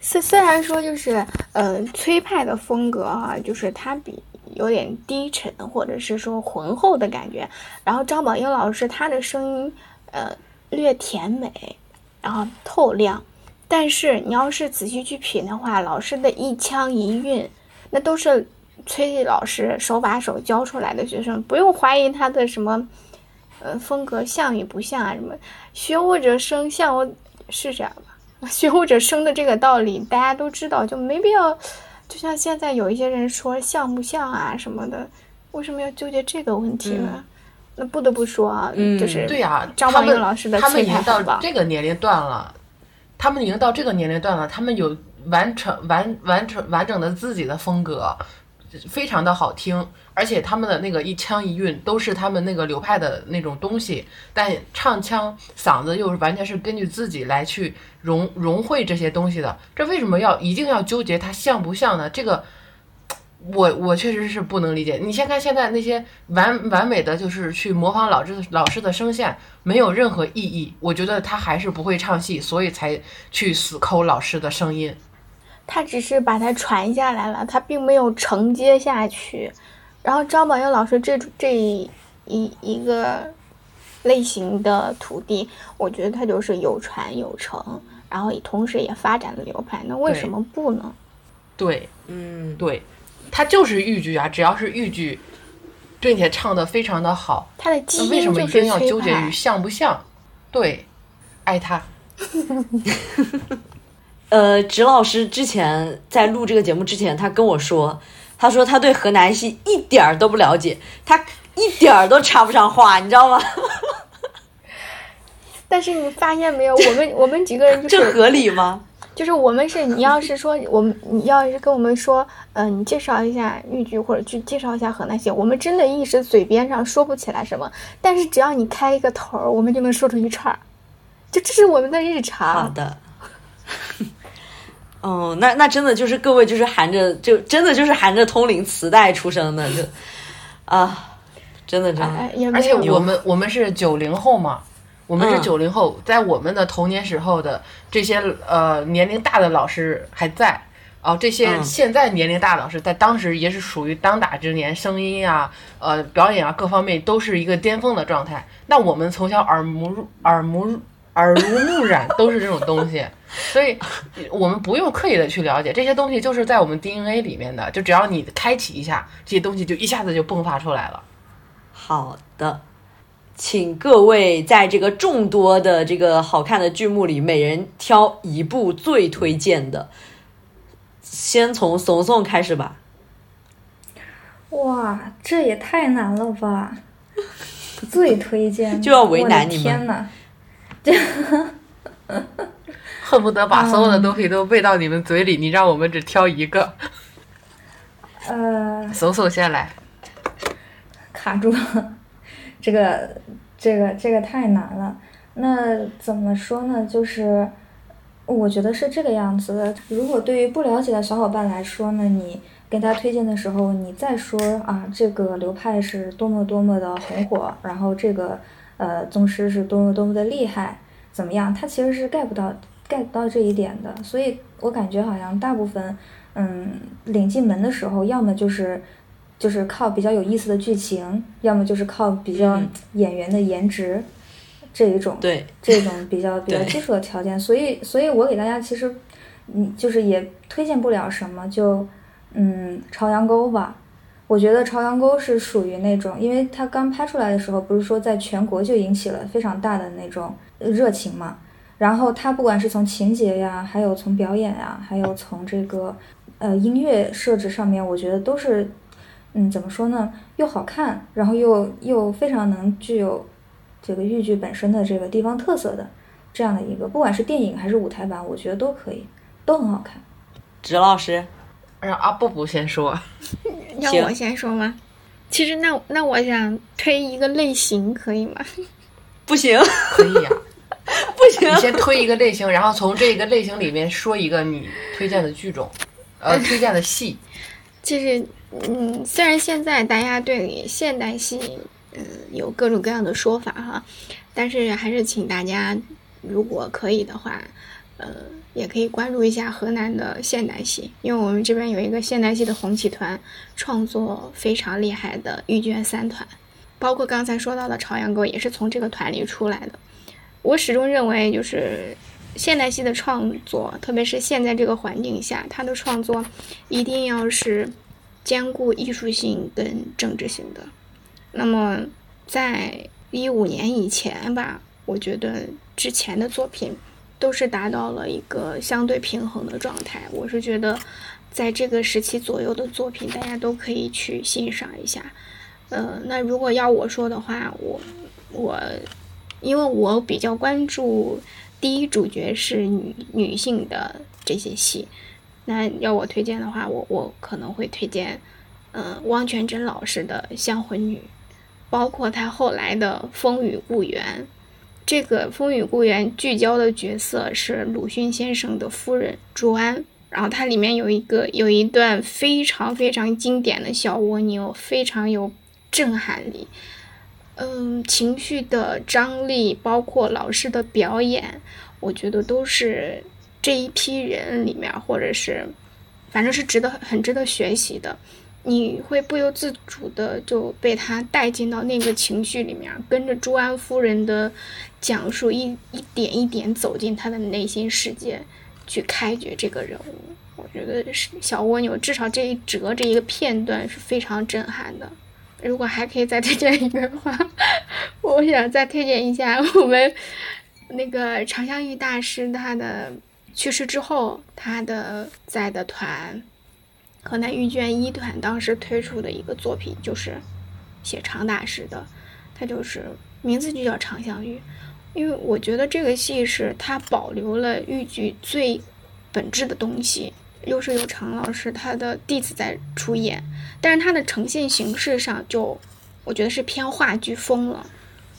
[0.00, 4.22] 虽虽然说就是呃崔派的风格哈、就是它比
[4.54, 7.48] 有点低沉或者是说浑厚的感觉，
[7.84, 9.74] 然后张宝英老师她的声音
[10.12, 10.30] 呃
[10.70, 11.76] 略甜美，
[12.22, 13.22] 然后透亮，
[13.66, 17.50] 但是你要是仔细去品的话，老师的一腔一韵，
[17.90, 18.48] 那都是
[18.86, 22.86] 崔丽老师手把手教出来的学生，不用怀疑他的什么
[23.62, 25.34] 呃风格像与不像啊什么，
[25.72, 27.06] 学我者生，像我
[27.48, 28.48] 是这样吧。
[28.48, 31.52] 学或者生的这个道理，大家都知道，就没必要。
[32.08, 35.06] 就像现在有一些人说像不像啊什么的，
[35.52, 37.22] 为什么要纠结这个问题呢？
[37.76, 41.38] 那不得不说啊，嗯就是对呀、张他们宝英老师的他们崔已经到。
[41.40, 42.54] 这个年龄段了，
[43.18, 48.16] 他们已经到这个年龄段了，他们有完成完完成完整的自己的风格，
[48.88, 62.08] 非常的好听，而且他们的那个一腔一韵都是他们那个流派的那种东西，但唱腔嗓子又是完全是根据自己来去融融汇这些东西的，这为什么要一定要纠结它像不像呢？
[62.08, 62.44] 这个。
[63.54, 65.00] 我我确实是不能理解。
[65.02, 70.74] 你先看现在那些完完美的，就是去模仿老师老师的声线，没有任何意义。
[70.78, 74.94] 我觉得他还是不会唱戏，所以才去死抠老师的声音。
[75.72, 79.52] 他只是把它传下来了，他并没有承接下去。
[80.02, 81.88] 然后张宝英老师这这一
[82.26, 83.32] 一一个
[84.02, 89.80] 类型的徒弟，我觉得他就是有传有承，然后同时也发展了流派。
[89.86, 90.92] 那为什么不呢？
[91.56, 92.82] 对嗯，对，
[93.30, 95.20] 他就是豫剧啊，只要是豫剧，
[96.00, 100.02] 并且唱的非常的好，他的基那为什因就是么一定要纠结于像不像？
[100.50, 100.84] 对，
[101.44, 101.80] 爱他。
[104.30, 108.00] 呃，植老师之前在录这个节目之前，他跟我说，
[108.38, 111.22] 他说他对河南戏一点儿都不了解，他
[111.56, 113.40] 一点儿都插不上话，你知道吗？
[115.68, 118.82] 但是你发现没有，我们我们几个人就是这合理吗？
[119.16, 130.58] 就是我们是你要是说我们你要是跟我们说，嗯、你介绍一下豫剧或者去介绍一下河南戏，我们真的一时嘴边上说不起来什么，但是只要你开一个头儿，我们就能说出一串儿，
[131.32, 132.68] 就这是我们的日常好。
[132.68, 132.96] 的。
[135.00, 139.82] 哦，那那真的就是各位就是含着就真的就是含着通灵磁带出生的，就
[140.64, 141.16] 啊，
[141.66, 144.60] 真的真的，哎，而且我们我们是九零后嘛，
[145.06, 150.60] 我们是嗯九零后，在我们的童年时候的这些呃年龄大的老师还在。
[151.02, 158.46] 哦，这些嗯现在年龄大的老师，在当时也是属于当打之年，声音啊、呃表演啊各方面都是一个巅峰的状态。
[158.66, 160.78] 那我们从小耳目入耳目
[161.14, 163.78] 耳濡目染都是这种东西，所以
[164.30, 171.02] 我们不用刻意的去了解这些东西，就是在我们 DNA 里面的，就只要你开启一下，这些东西就一下子就迸发出来了。
[171.72, 172.60] 好的，
[173.34, 179.88] 请各位在这个众多的这个好看的剧目里，每人挑一部最推荐的。
[181.02, 182.76] 先从怂怂开始吧。
[184.50, 186.76] 哇，这也太难了吧！
[187.90, 190.06] 最推荐 就要为难你们天呐，
[193.02, 196.72] 恨不得把所有的东西都喂到你们嘴里，你让我们只挑一个。
[198.28, 199.70] 呃， 搜搜先来，
[201.12, 201.92] 卡住了，
[202.60, 203.10] 这个
[203.58, 204.96] 这个这个太难了。
[205.34, 206.86] 那怎么说呢？
[206.86, 207.48] 就是
[208.26, 209.74] 我觉得是这个样子的。
[209.88, 218.38] 如果对于不了解的小伙伴来说呢，你给他推荐的时候，你再说啊，这个流派是多么多么的红火，然后这个
[218.80, 220.80] 呃宗师是多么多么的厉害，
[221.12, 221.52] 怎么样？
[221.54, 222.52] 他其实是 get 不到
[222.88, 223.94] get 不到这一点的。
[224.02, 225.96] 所以我感觉好像大部分
[226.34, 226.68] 嗯
[227.04, 228.82] 领进门的时候，要么就是。
[229.40, 234.04] 就是靠比较有意思的剧情，要么就是靠比较嗯演员的颜值、
[234.74, 237.40] 这一种，对，这种比较 比较基础的条件。
[237.40, 238.94] 所以，所以我给大家其实，
[239.54, 241.86] 嗯，就是也推荐不了什么，就
[242.34, 243.74] 嗯，朝阳沟吧。
[244.30, 251.38] 我觉得朝阳沟是属于那种，因为它刚拍出来的时候，不是说在全国就引起了非常大的那种热情嘛。
[251.78, 255.96] 然后它不管是从情节呀，还有从表演呀，还有从这个
[256.38, 258.70] 呃音乐设置上面，我觉得都是，
[259.32, 260.12] 嗯，怎么说呢？
[260.36, 263.26] 又好看，然后又又非常能具有
[263.82, 265.84] 这个豫剧本身的这个地方特色的
[266.32, 269.04] 这样的一个，不管是电影还是舞台版，我觉得都可以，
[269.44, 270.00] 都很好看。
[270.62, 271.24] 直老师，
[271.80, 272.98] 让阿布布先说。
[273.78, 274.74] 要我先说吗？
[275.30, 278.44] 其实那那我想推一个类型，可以吗？
[279.24, 279.58] 不行
[279.92, 280.30] 可以呀、
[281.16, 285.70] 不行你，先推一个类型，然后从这个类型里面说一个你推荐的剧种，
[286.18, 287.16] 呃，推荐的戏。
[287.82, 291.38] 其实，嗯，虽然现在大家对现代戏，
[291.92, 293.84] 嗯，有各种各样的说法哈，
[294.34, 295.76] 但是还是请大家，
[296.22, 297.40] 如果可以的话，
[297.98, 298.08] 呃，
[298.60, 303.18] 也可以关注一下河南的现代戏，因为我们这边有一个现代戏的红旗团，
[303.56, 306.28] 创作非常厉害的豫剧三团，
[306.78, 309.72] 包括刚才说到的朝阳沟也是从这个团里出来的。
[310.42, 311.96] 我始终认为，就是
[312.36, 316.22] 现代戏的创作，特别是现在这个环境下，它的创作
[316.68, 317.72] 一定要是
[318.22, 320.62] 兼顾艺术性跟政治性的。
[321.32, 321.80] 那么，
[322.26, 325.46] 在一五年以前吧，我觉得
[325.76, 326.76] 之前的作品
[327.20, 330.02] 都是达到了一个相对平衡的状态。
[330.10, 330.76] 我是觉得，
[331.30, 335.12] 在这个时期左右的作品，大家都可以去欣赏一下。
[335.68, 337.78] 呃，那如果要我说的话，我
[338.32, 338.58] 我
[339.40, 341.20] 因为我比较关注
[341.60, 344.88] 第一主角是女女性的这些戏，
[345.44, 348.18] 那要我推荐的话，我我可能会推荐，
[348.72, 350.96] 呃，汪全真老师的《香魂女》，
[351.68, 354.26] 包括他后来的《风雨故园》。
[354.86, 365.30] 这个《风雨故园》聚焦的角色是鲁迅先生的夫人朱安，然后它里面有一个有一段非常非常经典的小蜗牛，非常有
[365.70, 366.48] 震撼力。
[367.36, 371.40] 嗯，情绪的张力，包括老师的表演，
[371.78, 373.04] 我觉得都是
[373.40, 375.46] 这一批人里面，或者是
[376.10, 377.96] 反正是值得很值得学习的。
[378.42, 384.32] 你会不由自主的就被他带进到那个情绪里面，跟着朱安夫人的
[384.80, 388.22] 讲述，一一点一点走进他的内心世界，
[388.66, 389.94] 去开掘这个人物。
[390.36, 394.90] 我觉得是小蜗牛，至少这一折这一个片段是非常震撼的。
[395.42, 397.16] 如果还可以再推荐一个的话，
[398.00, 399.94] 我想再推荐一下我们
[400.70, 402.90] 那个常香玉大师他的
[403.34, 406.22] 去世之后，他的在的团
[407.02, 410.20] 河南豫剧院一团当时推出的一个作品，就是
[410.82, 411.86] 写常大师的，
[412.34, 412.84] 他就是
[413.22, 414.40] 名字就叫常香玉，
[414.94, 418.60] 因为我觉得这个戏是他保留了豫剧最
[419.12, 420.12] 本质的东西，
[420.46, 423.22] 又是有常老师他的弟子在出演，
[423.60, 425.58] 但是它的呈现形式上就
[426.04, 427.66] 我觉得是偏话剧风了。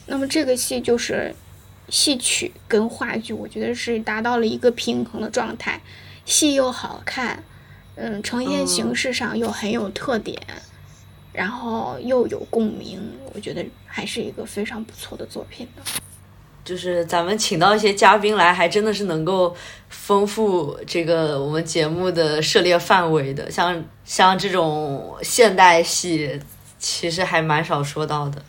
[0.08, 1.34] 那么这个戏就是
[1.90, 5.82] 戏曲跟话剧，我觉得是达到了一个平衡的状态，
[6.26, 7.44] 戏又好看，
[8.02, 10.38] 嗯，呈现形式上又很有特点，
[11.32, 13.00] 然后又有共鸣，
[13.34, 15.84] 我觉得还是一个非常不错的作品的。
[16.64, 19.56] 就是咱们请到一些嘉宾来，还真的是能够
[19.90, 23.50] 丰富这个我们节目的涉猎范围的。
[23.50, 26.40] 像像这种现代戏，
[26.80, 28.42] 其实还蛮少说到的。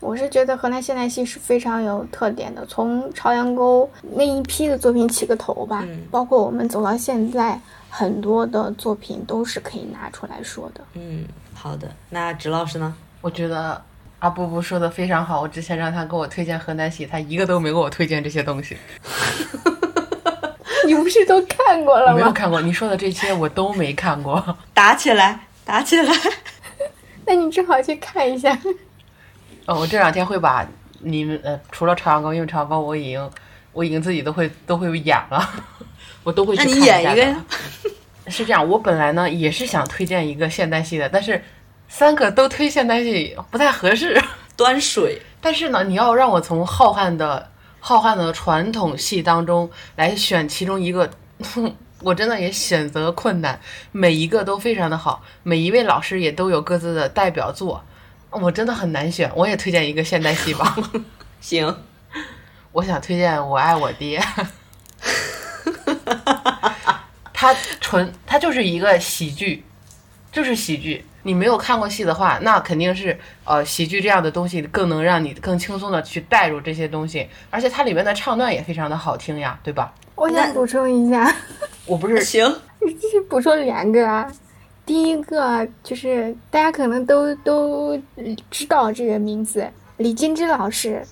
[0.00, 7.60] 我是觉得河南现代戏是非常有特点的，从朝阳沟那一批的作品起个头吧，嗯包括我们走到现在，
[7.94, 10.82] 很多的作品都是可以拿出来说的。
[10.94, 11.86] 嗯，好的。
[12.08, 12.94] 那植老师呢？
[13.20, 13.80] 我觉得
[14.20, 15.42] 阿布布说的非常好。
[15.42, 18.78] 我之前让他给我推荐河南戏，他一个都没给我推荐这些东西。
[20.86, 22.14] 你不是都看过了吗？
[22.14, 24.56] 没有看过，你说的这些我都没看过。
[24.72, 26.14] 打起来，打起来！
[27.26, 28.58] 那你正好去看一下。
[29.66, 30.66] 哦，我这两天会把
[31.00, 33.30] 你们呃，除了朝阳沟，因为朝阳沟我已经
[33.74, 35.46] 我已经自己都会都会演了，
[36.22, 37.44] 我都会去那看你演一个下的呀？
[38.28, 41.42] 是这样，我本来呢也是想推荐一个现代戏的，但是
[41.88, 44.22] 三个都推现代戏不太合适。
[44.56, 45.20] 端水。
[45.40, 51.10] 但是呢，你要让我从浩瀚的浩瀚的传统戏当中来选其中一个，
[52.00, 53.58] 我真的也选择困难。
[53.90, 57.82] 每一个都非常的好，每一位老师也都有各自的代表作，
[58.30, 59.28] 我真的很难选。
[59.34, 60.76] 我也推荐一个现代戏吧，
[61.40, 61.76] 行，
[62.70, 64.20] 我想推荐《我爱我爹》。
[67.42, 69.64] 它纯，它就是一个喜剧，
[70.30, 71.04] 就是喜剧。
[71.24, 79.92] 你没有看过戏的话，那肯定是呃喜剧这样的东西更能让你更轻松的去带入这些东西，而且它里面的唱段也非常的好听呀，对吧？
[80.14, 81.34] 我想补充一下，
[81.84, 82.44] 我不是 行，
[82.80, 84.30] 就是补充两个啊。
[84.86, 88.00] 第一个就是大家可能都都
[88.52, 91.04] 知道这个名字，李金枝老师，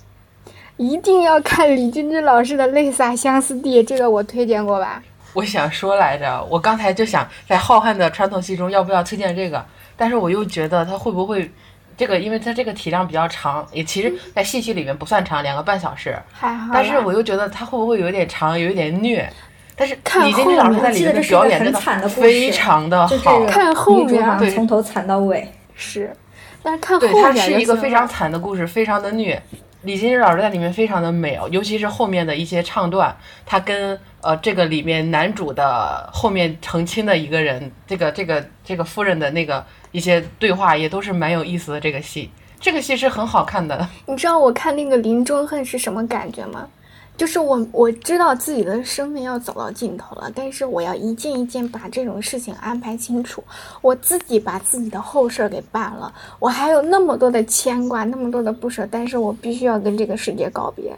[0.77, 5.03] 一定要看李金枝老师的《泪洒相思地》，这个我推荐过吧？
[5.33, 9.65] 我想说来着，我刚才就想在浩瀚的传统戏中要不要推荐这个，
[9.97, 11.51] 但是我又觉得它会不会
[11.97, 16.19] 这个因为它这个体量比较长，也其实在戏曲里面不算长，两个半小时。
[16.33, 16.71] 还好。
[16.73, 19.31] 但是我又觉得它会不会有点长，有一点虐？
[19.77, 25.47] 但是看李金枝老师在里面的表演真的非常的好看后面对从头惨到尾。
[25.75, 26.15] 是，
[26.63, 29.43] 但是看后对，面它是一个非常惨的故事，非常的虐。
[29.83, 33.17] 李金枝老师在里面非常的美哦，尤其是后面的一些唱段，
[33.47, 41.81] 她跟呃这个里面男主的后面成亲的一个人，这个这个这个夫人的那个一些对话也都是蛮有意思的。
[41.81, 43.89] 这个戏，这个戏是很好看的。
[44.07, 46.69] 你知道我看那个《林中恨》是什么感觉吗？
[47.21, 53.45] 就是我我知道自己的生命要走到尽头了，但是我要一件一件把这种事情安排清楚。
[53.83, 60.97] 我自己把自己的后事儿给办了，我还有那么多的牵挂，那么多的不舍，但是我必须要跟这个世界告别。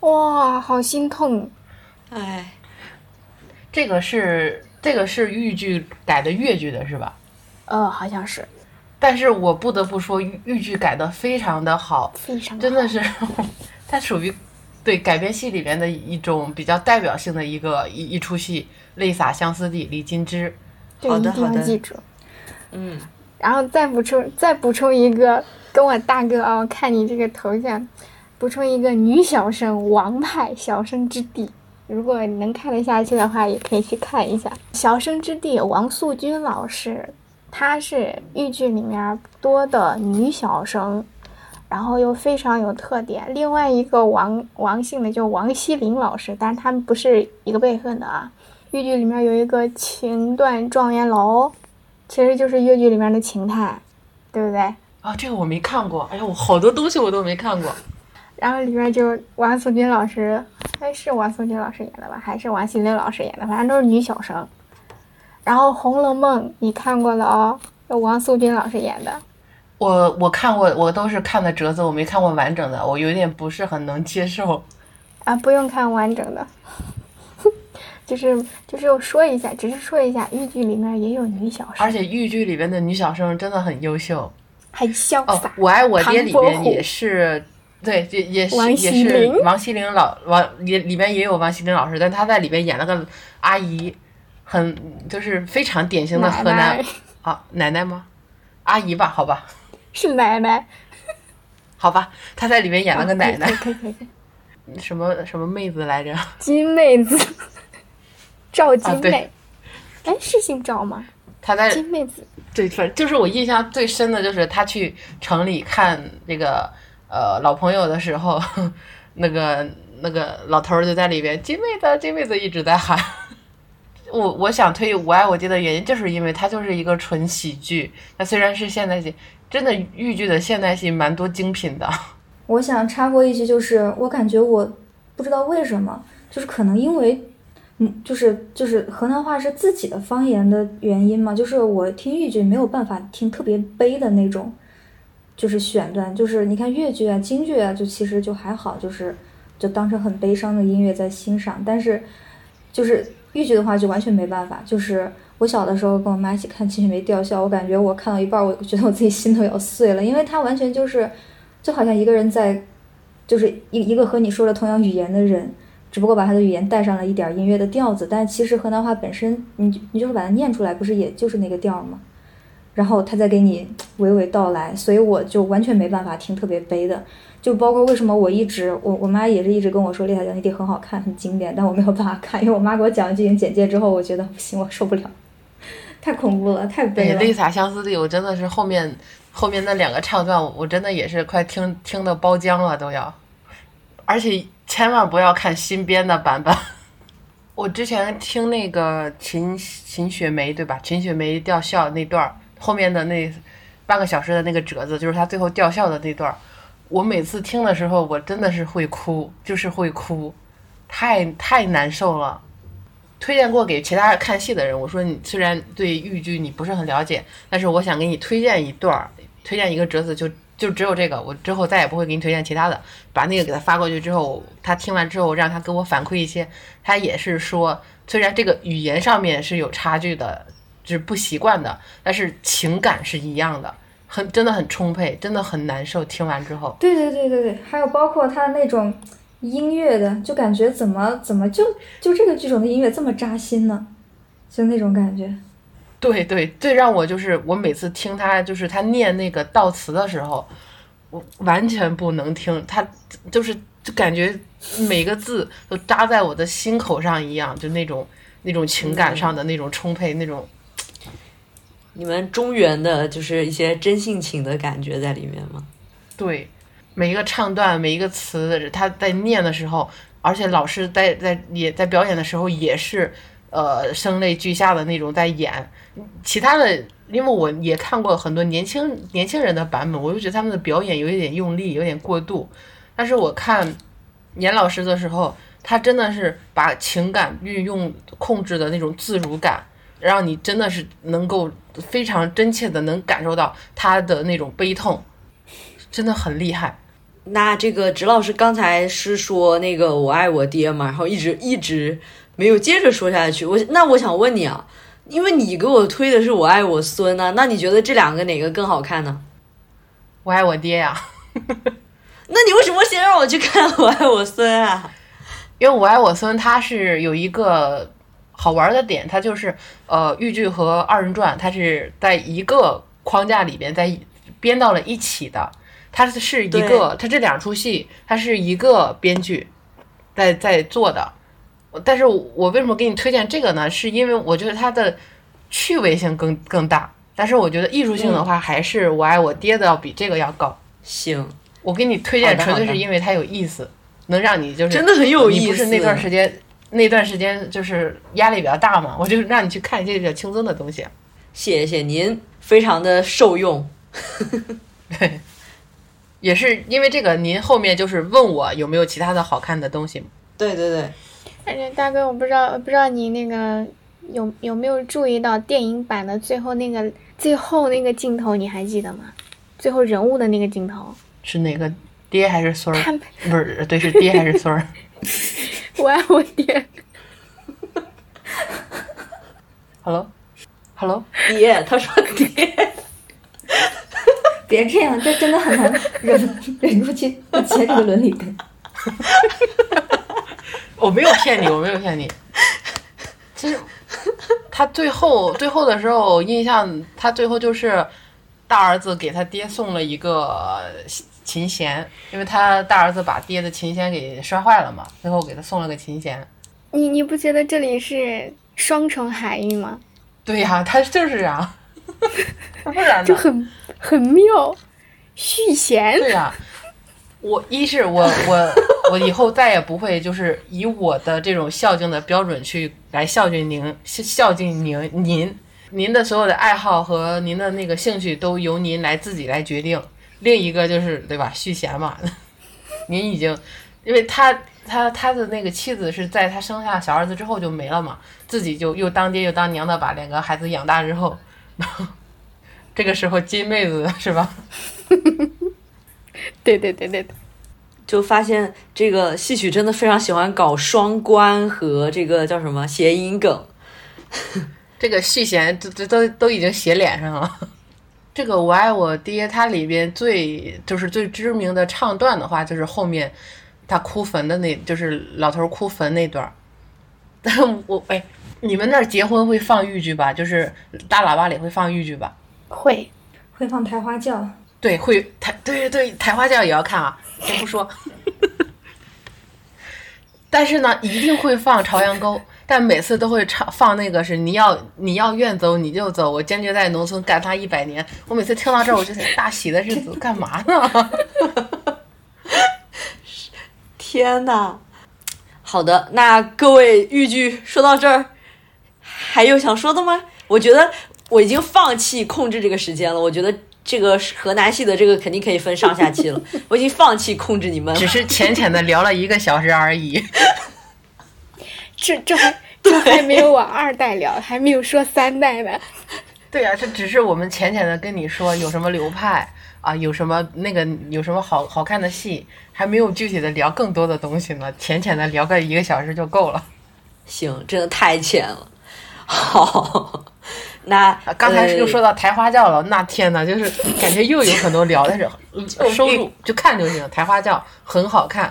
[0.00, 1.50] 哇，好心痛！
[2.08, 2.50] 哎，
[3.70, 7.14] 这个是这个是豫剧改的越剧的是吧？
[7.66, 8.48] 呃，好像是
[8.98, 12.98] 但是我不得不说，豫豫剧改的非常的好，非常真的是，
[13.86, 14.34] 它属于
[14.84, 18.62] 对改编戏里面的一种比较代表性的一个一一出戏，
[18.96, 20.54] 《泪洒相思地》李金枝。
[21.00, 21.94] 对，一定好的好的要记住。
[22.72, 23.00] 嗯，
[23.38, 27.88] 然后再补充再补充一个，跟我大哥啊，我看你这个头像，
[28.38, 31.50] 补充一个女小生王派小生之地。
[31.86, 35.58] 如果你能看得下去的话，也可以去看一下《小生之地》。
[35.64, 37.08] 王素君老师，
[37.50, 41.04] 她是豫剧里面多的女小生，
[41.74, 43.24] 然后又非常有特点。
[43.34, 48.30] 另外一个王王姓的就王希林老师，但是他们不是一个辈分的啊。
[48.70, 51.50] 豫剧里面有一个情断状元楼，
[52.08, 53.76] 其实就是越剧里面的秦泰，
[54.30, 54.60] 对不对？
[55.00, 56.08] 啊，这个我没看过。
[56.12, 57.68] 哎呀，我好多东西我都没看过。
[58.36, 60.40] 然后里面就王素君老师，
[60.78, 62.22] 哎，是王素君老师演的吧？
[62.22, 63.44] 还是王心凌老师演的？
[63.48, 64.46] 反正都是女小生。
[65.42, 67.58] 然后《红楼梦》你看过了哦，
[67.88, 69.12] 有王素君老师演的。
[69.84, 74.64] 我我看过，我都是看的折子，我没看过完整的，我有点不是很能接受。
[75.24, 76.46] 啊，不用看完整的，
[78.06, 84.32] 就是就是说一下，只是说一下，豫剧里面也有女小生，而且豫剧里面的女小生真的很优秀。
[84.70, 87.44] 很潇哦洒。，我爱我爹里唐伯虎边也是，
[87.82, 93.06] 对，也也是王也是王心凌老王也里边也有王心凌老师，但她在里边演了个
[93.40, 93.94] 阿姨，
[94.44, 94.74] 很
[95.08, 96.84] 就是非常典型的河奶南奶
[97.20, 98.06] 啊奶奶吗？
[98.64, 99.44] 阿姨吧，好吧，
[99.94, 100.66] 是奶奶，
[101.78, 103.50] 好吧，她在里面演了个奶奶，
[104.78, 106.14] 什么什么妹子来着？
[106.38, 107.18] 金妹子，
[108.52, 109.30] 赵金妹，
[110.04, 111.02] 哎、是姓赵吗？
[111.40, 116.70] 她在金妹子，对，反正就是我印象最深的就是他去城里看这个
[117.08, 118.42] 呃老朋友的时候，
[119.14, 119.66] 那个
[120.00, 122.98] 那个老头儿就在里边金妹子金妹子一直在喊。
[124.12, 127.92] 我我想推《我爱我爹》的原因，就是因为它就是一个纯喜剧。
[128.16, 129.12] 它虽然是现代戏，
[129.54, 131.88] 真的豫剧的现代戏蛮多精品的。
[132.48, 134.68] 我想插播一句，就是我感觉我
[135.14, 137.22] 不知道为什么，就是可能因为，
[137.78, 144.52] 嗯，就是就是河南话是自己的方言的原因嘛，就是我听豫剧没有办法听特别悲的那种，
[145.36, 149.14] 就是选段，就是你看越剧啊、京剧啊，就其实就还好，就是
[149.56, 152.02] 就当成很悲伤的音乐在欣赏，但是
[152.72, 155.12] 就是豫剧的话就完全没办法，就是。
[155.38, 161.10] 我小的时候跟我妈一起看《秦雪梅吊孝》，我感觉我看到一半，我觉得我自己心都要碎了，因为它完全就是，
[161.62, 162.62] 就好像一个人在，
[163.26, 165.52] 就是一一个和你说着同样语言的人，
[165.90, 172.00] 只不过把他的语言带上了一点音乐的调子，但其实河南话本身，你你就是把它念出来，不是也就是那个调吗？
[172.74, 173.68] 然后他再给你
[173.98, 177.04] 娓娓道来，所以我就完全没办法听特别悲的，
[177.40, 185.02] 就包括为什么我一直我我妈也是一直跟我说《丽塔讲义地》很好看，很经典，但我没有办法看，因为我妈给我讲了剧情简介之后，我觉得不行，我受不了，
[186.04, 188.94] 太恐怖了，太悲泪洒相思地》，我真的是后面
[189.32, 193.10] 后面那两个唱段，我真的也是快听听的包浆了都要，
[194.04, 196.54] 而且千万不要看新编的版本。
[197.56, 200.78] 我之前听那个秦秦雪梅对吧？
[200.82, 203.32] 秦雪梅吊孝那段儿后面的那
[203.86, 206.36] 半个小时的那个折子，就是她最后吊孝的那段儿。
[206.90, 210.34] 我每次听的时候，我真的是会哭，就是会哭，
[210.86, 212.38] 太太难受了。
[213.24, 219.08] 推荐过给其他看戏的人，我说你虽然对豫剧你不是很了解，但是我想给你推荐一段儿，
[219.42, 222.78] 推荐一个折子，就就只有这个，我之后再也不会给你推荐其他的。
[223.14, 226.46] 把那个给他发过去之后，他听完之后让他给我反馈一些，
[226.82, 230.44] 他也是说，虽然这个语言上面是有差距的，
[230.84, 233.74] 就是不习惯的，但是情感是一样的，
[234.06, 236.04] 很真的很充沛，真的很难受。
[236.04, 238.92] 听完之后，对对对对对，还有包括他那种
[239.44, 241.62] 音乐的，就感觉怎么怎么就
[242.00, 243.86] 就这个剧种的音乐这么扎心呢？
[244.50, 245.32] 就那种感觉。
[246.00, 250.46] 对对，最让我就是我每次听他就是他念那个悼词的时候，
[251.10, 252.86] 我完全不能听，他
[253.30, 254.38] 就是就感觉
[254.88, 258.06] 每个字都扎在我的心口上一样，就那种
[258.42, 260.46] 那种情感上的那种充沛，那种
[261.94, 265.64] 你们中原的就是一些真性情的感觉在里面吗？
[266.16, 266.48] 对
[266.94, 269.90] 每一个唱段每一个词，他在念的时候，
[270.22, 273.12] 而且老师在在也在表演的时候也是
[273.50, 275.70] 呃声泪俱下的那种在演，
[276.22, 276.84] 其他的。
[277.08, 282.48] 因为我也看过很多年轻年轻人的版本，我就觉得他们的表演有一点用力，有点过度。
[282.96, 283.76] 但是我看
[284.36, 289.62] 严老师的时候，他真的是把情感运用控制的那种自如感，
[290.00, 295.04] 让你真的是能够非常真切的能感受到他的那种悲痛，
[295.90, 296.78] 真的很厉害。
[297.24, 301.98] 那这个直老师刚才是说那个我爱我爹嘛，然后一直一直
[302.36, 303.46] 没有接着说下去。
[303.46, 304.66] 我那我想问你啊，
[305.08, 309.20] 因为你给我推的是我爱我孙呢、那你觉得这两个哪个更好看呢？
[310.22, 310.94] 我爱我爹呀，
[311.34, 314.90] 那你为什么先让我去看我爱我孙啊？
[315.58, 317.90] 因为我爱我孙它是有一个
[318.32, 319.54] 好玩的点，它就是
[319.86, 323.98] 呃豫剧和二人转，它是在一个框架里边在
[324.40, 325.50] 编到了一起的。
[325.96, 329.46] 它是一个，它这两出戏，它是一个编剧
[330.16, 331.12] 在在做的。
[331.84, 333.70] 但是我为什么给你推荐这个呢？
[333.70, 334.96] 是因为我觉得它的
[335.50, 336.92] 趣味性更更大。
[337.14, 340.58] 但是我觉得艺术性的话，还是我爱我爹的要比这个要高。
[340.82, 341.24] 行，
[341.62, 343.70] 我给你推荐纯粹是因为它有意思，
[344.08, 346.40] 能让你就是真的很有意思你不是那段时间
[346.70, 350.84] 那段时间就是压力比较大嘛，我就让你去看一些比较轻松的东西。
[351.32, 353.68] 谢谢您，非常的受用。
[354.98, 355.20] 对，
[356.24, 360.02] 也是因为这个，您后面就是问我有没有其他的好看的东西。
[360.38, 360.90] 对对对，
[361.44, 363.62] 而且大哥，我不知道，不知道你那个
[364.10, 369.12] 有有没有注意到电影版的最后那个最后那个镜头，你还记得吗？
[369.58, 371.70] 最后人物的那个镜头，是哪个
[372.08, 372.98] 爹还是孙儿？
[373.24, 374.66] 不是，对，是爹还是孙儿？
[375.76, 376.66] 我爱我爹
[379.82, 382.73] ，Hello，Hello，爹，他说爹，
[384.48, 388.36] 别这样，这真的很难忍 忍住去接这个伦理梗。
[390.76, 392.10] 我没有骗你，我没有骗你。
[393.34, 393.58] 其实
[394.50, 397.84] 他最后最后的时候，印象他最后就是
[398.46, 400.60] 大儿子给他爹送了一个
[401.24, 406.26] 琴弦，因为他大儿子把爹的琴弦给摔坏了嘛，最后给他送了个琴弦。
[406.70, 409.78] 你你不觉得这里是双重含义吗？
[410.24, 411.54] 对呀、他就是啊，
[412.64, 413.04] 不然呢？
[413.04, 414.54] 就很很妙，
[415.14, 415.98] 续弦。
[415.98, 416.32] 对呀、
[417.20, 418.54] 我一是我我
[418.90, 425.38] 我以后再也不会就是以我的这种孝敬的标准去来孝敬您孝孝敬您您
[425.70, 429.80] 您的所有的爱好和您的那个兴趣都由您来自己来决定。
[430.20, 431.98] 另一个就是对吧续弦嘛，
[432.88, 433.36] 您已经
[433.84, 434.32] 因为他
[434.66, 441.18] 他他的那个妻子是在他生下小儿子之后就没了嘛，自己就又当爹又当娘的把两个孩子养大之后，
[442.74, 444.34] 这个时候金妹子是吧？
[446.42, 447.06] 对对对对对，
[447.86, 453.46] 就发现这个戏曲真的非常喜欢搞双关和这个叫什么谐音梗。
[454.78, 457.38] 这个续弦这这都都已经写脸上了。
[458.12, 463.12] 这个我爱我爹，它里边最就是最知名的唱段的话，就是后面
[463.66, 466.32] 他哭坟的那，就是老头儿哭坟那段儿。
[467.22, 468.04] 但我哎，
[468.44, 470.12] 你们那儿结婚会放豫剧吧？
[470.12, 470.52] 就是
[470.88, 472.14] 大喇叭里会放豫剧吧？
[472.48, 472.90] 会
[473.38, 474.28] 会放抬花轿，
[474.60, 477.66] 对，会抬对对对，抬花轿也要看啊，先不说。
[480.28, 487.84] 但是呢，一定会放朝阳沟，但每次都会唱放那个是你要你要愿走你就走，我坚决在农村干他一百年。
[488.08, 490.90] 我每次听到这儿，我就想大喜的日子干嘛呢？
[493.78, 494.58] 天呐！
[495.42, 498.04] 好的，那各位豫剧说到这儿，
[499.14, 500.02] 还有想说的吗？
[500.26, 500.68] 我觉得
[501.08, 503.00] 我已经放弃控制这个时间了。
[503.00, 503.32] 我觉得
[503.64, 506.20] 这个河南系的这个肯定可以分上下期了。
[506.48, 507.86] 我已经放弃控制你们了只。
[507.86, 510.04] 是浅浅的聊了一个小时而已。
[511.76, 515.60] 这这还这还没有往二代聊，还没有说三代呢。
[516.28, 524.52] 对呀、这只是我们浅浅的跟你说有什么流派啊，有什么那个有什么好好看的戏，还没有具体的聊更多的东西呢。
[524.58, 526.44] 浅浅的聊个一个小时就够了。
[527.06, 528.48] 行，真的太浅了。
[529.06, 530.04] 好，
[530.64, 533.50] 那啊刚才是又呃说到抬花轿了，那天呐，就是
[533.80, 536.88] 感觉又有很多聊，但是 嗯收入就看就行。
[536.90, 538.30] 抬花轿很好看，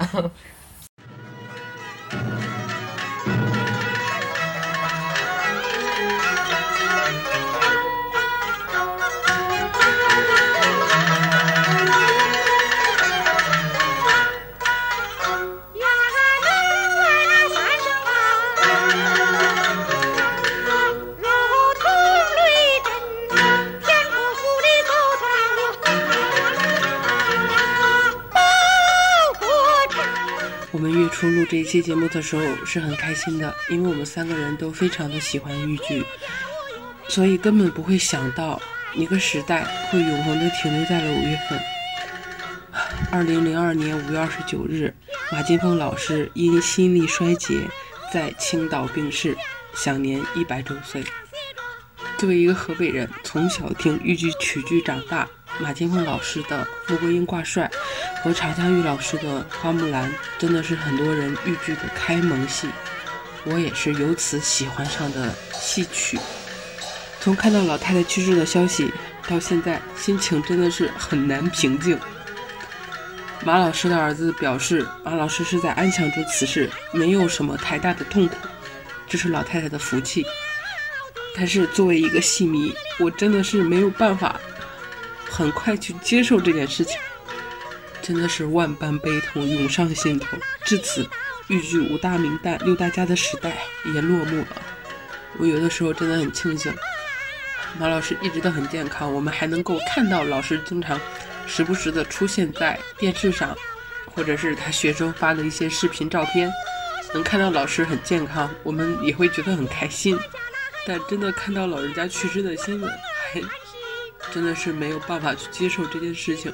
[31.74, 36.06] 期节目的时候是很开心的，因为我们三个人都非常的喜欢豫剧，
[37.08, 38.62] 所以根本不会想到
[38.94, 41.60] 一个时代会永恒的停留在了五月份。
[43.12, 44.94] 二零零二年五月二十九日，
[45.32, 47.68] 马金凤老师因心力衰竭
[48.14, 49.36] 在青岛病逝，
[49.76, 51.04] 享年一百周岁。
[52.20, 55.28] 作为一个河北人，从小听豫剧曲剧长大，
[55.60, 57.68] 马金凤老师的《穆桂英挂帅》
[58.24, 60.10] 和常香玉老师的《花木兰》
[60.40, 62.70] 真的是很多人豫剧的开蒙戏，
[63.44, 66.18] 我也是由此喜欢上的戏曲。
[67.20, 68.90] 从看到老太太去世的消息
[69.28, 72.00] 到现在，心情真的是很难平静。
[73.44, 78.36] 马老师的儿子表示，马老师是在安详中辞世，没有什么太大的痛苦，
[79.06, 80.26] 这是老太太的福气。
[81.36, 84.40] 但是作为一个戏迷，我真的是没有办法
[85.30, 86.98] 很快去接受这件事情，
[88.04, 90.38] 真的是万般悲痛涌上心头。
[90.66, 91.08] 至此，
[91.48, 94.48] 豫剧五大名旦、六大家的时代也落幕了。
[95.40, 96.72] 我有的时候真的很庆幸，
[97.80, 101.00] 马老师一直都很健康，我们还能够看到老师经常
[101.48, 103.58] 时不时的出现在电视上，
[104.14, 106.52] 或者是他学生发的一些视频照片，
[107.14, 110.20] 能看到老师很健康，我们也会觉得很开心。
[110.86, 112.92] 但真的看到老人家去世的新闻，
[113.32, 113.42] 还
[114.32, 116.54] 真的是没有办法去接受这件事情。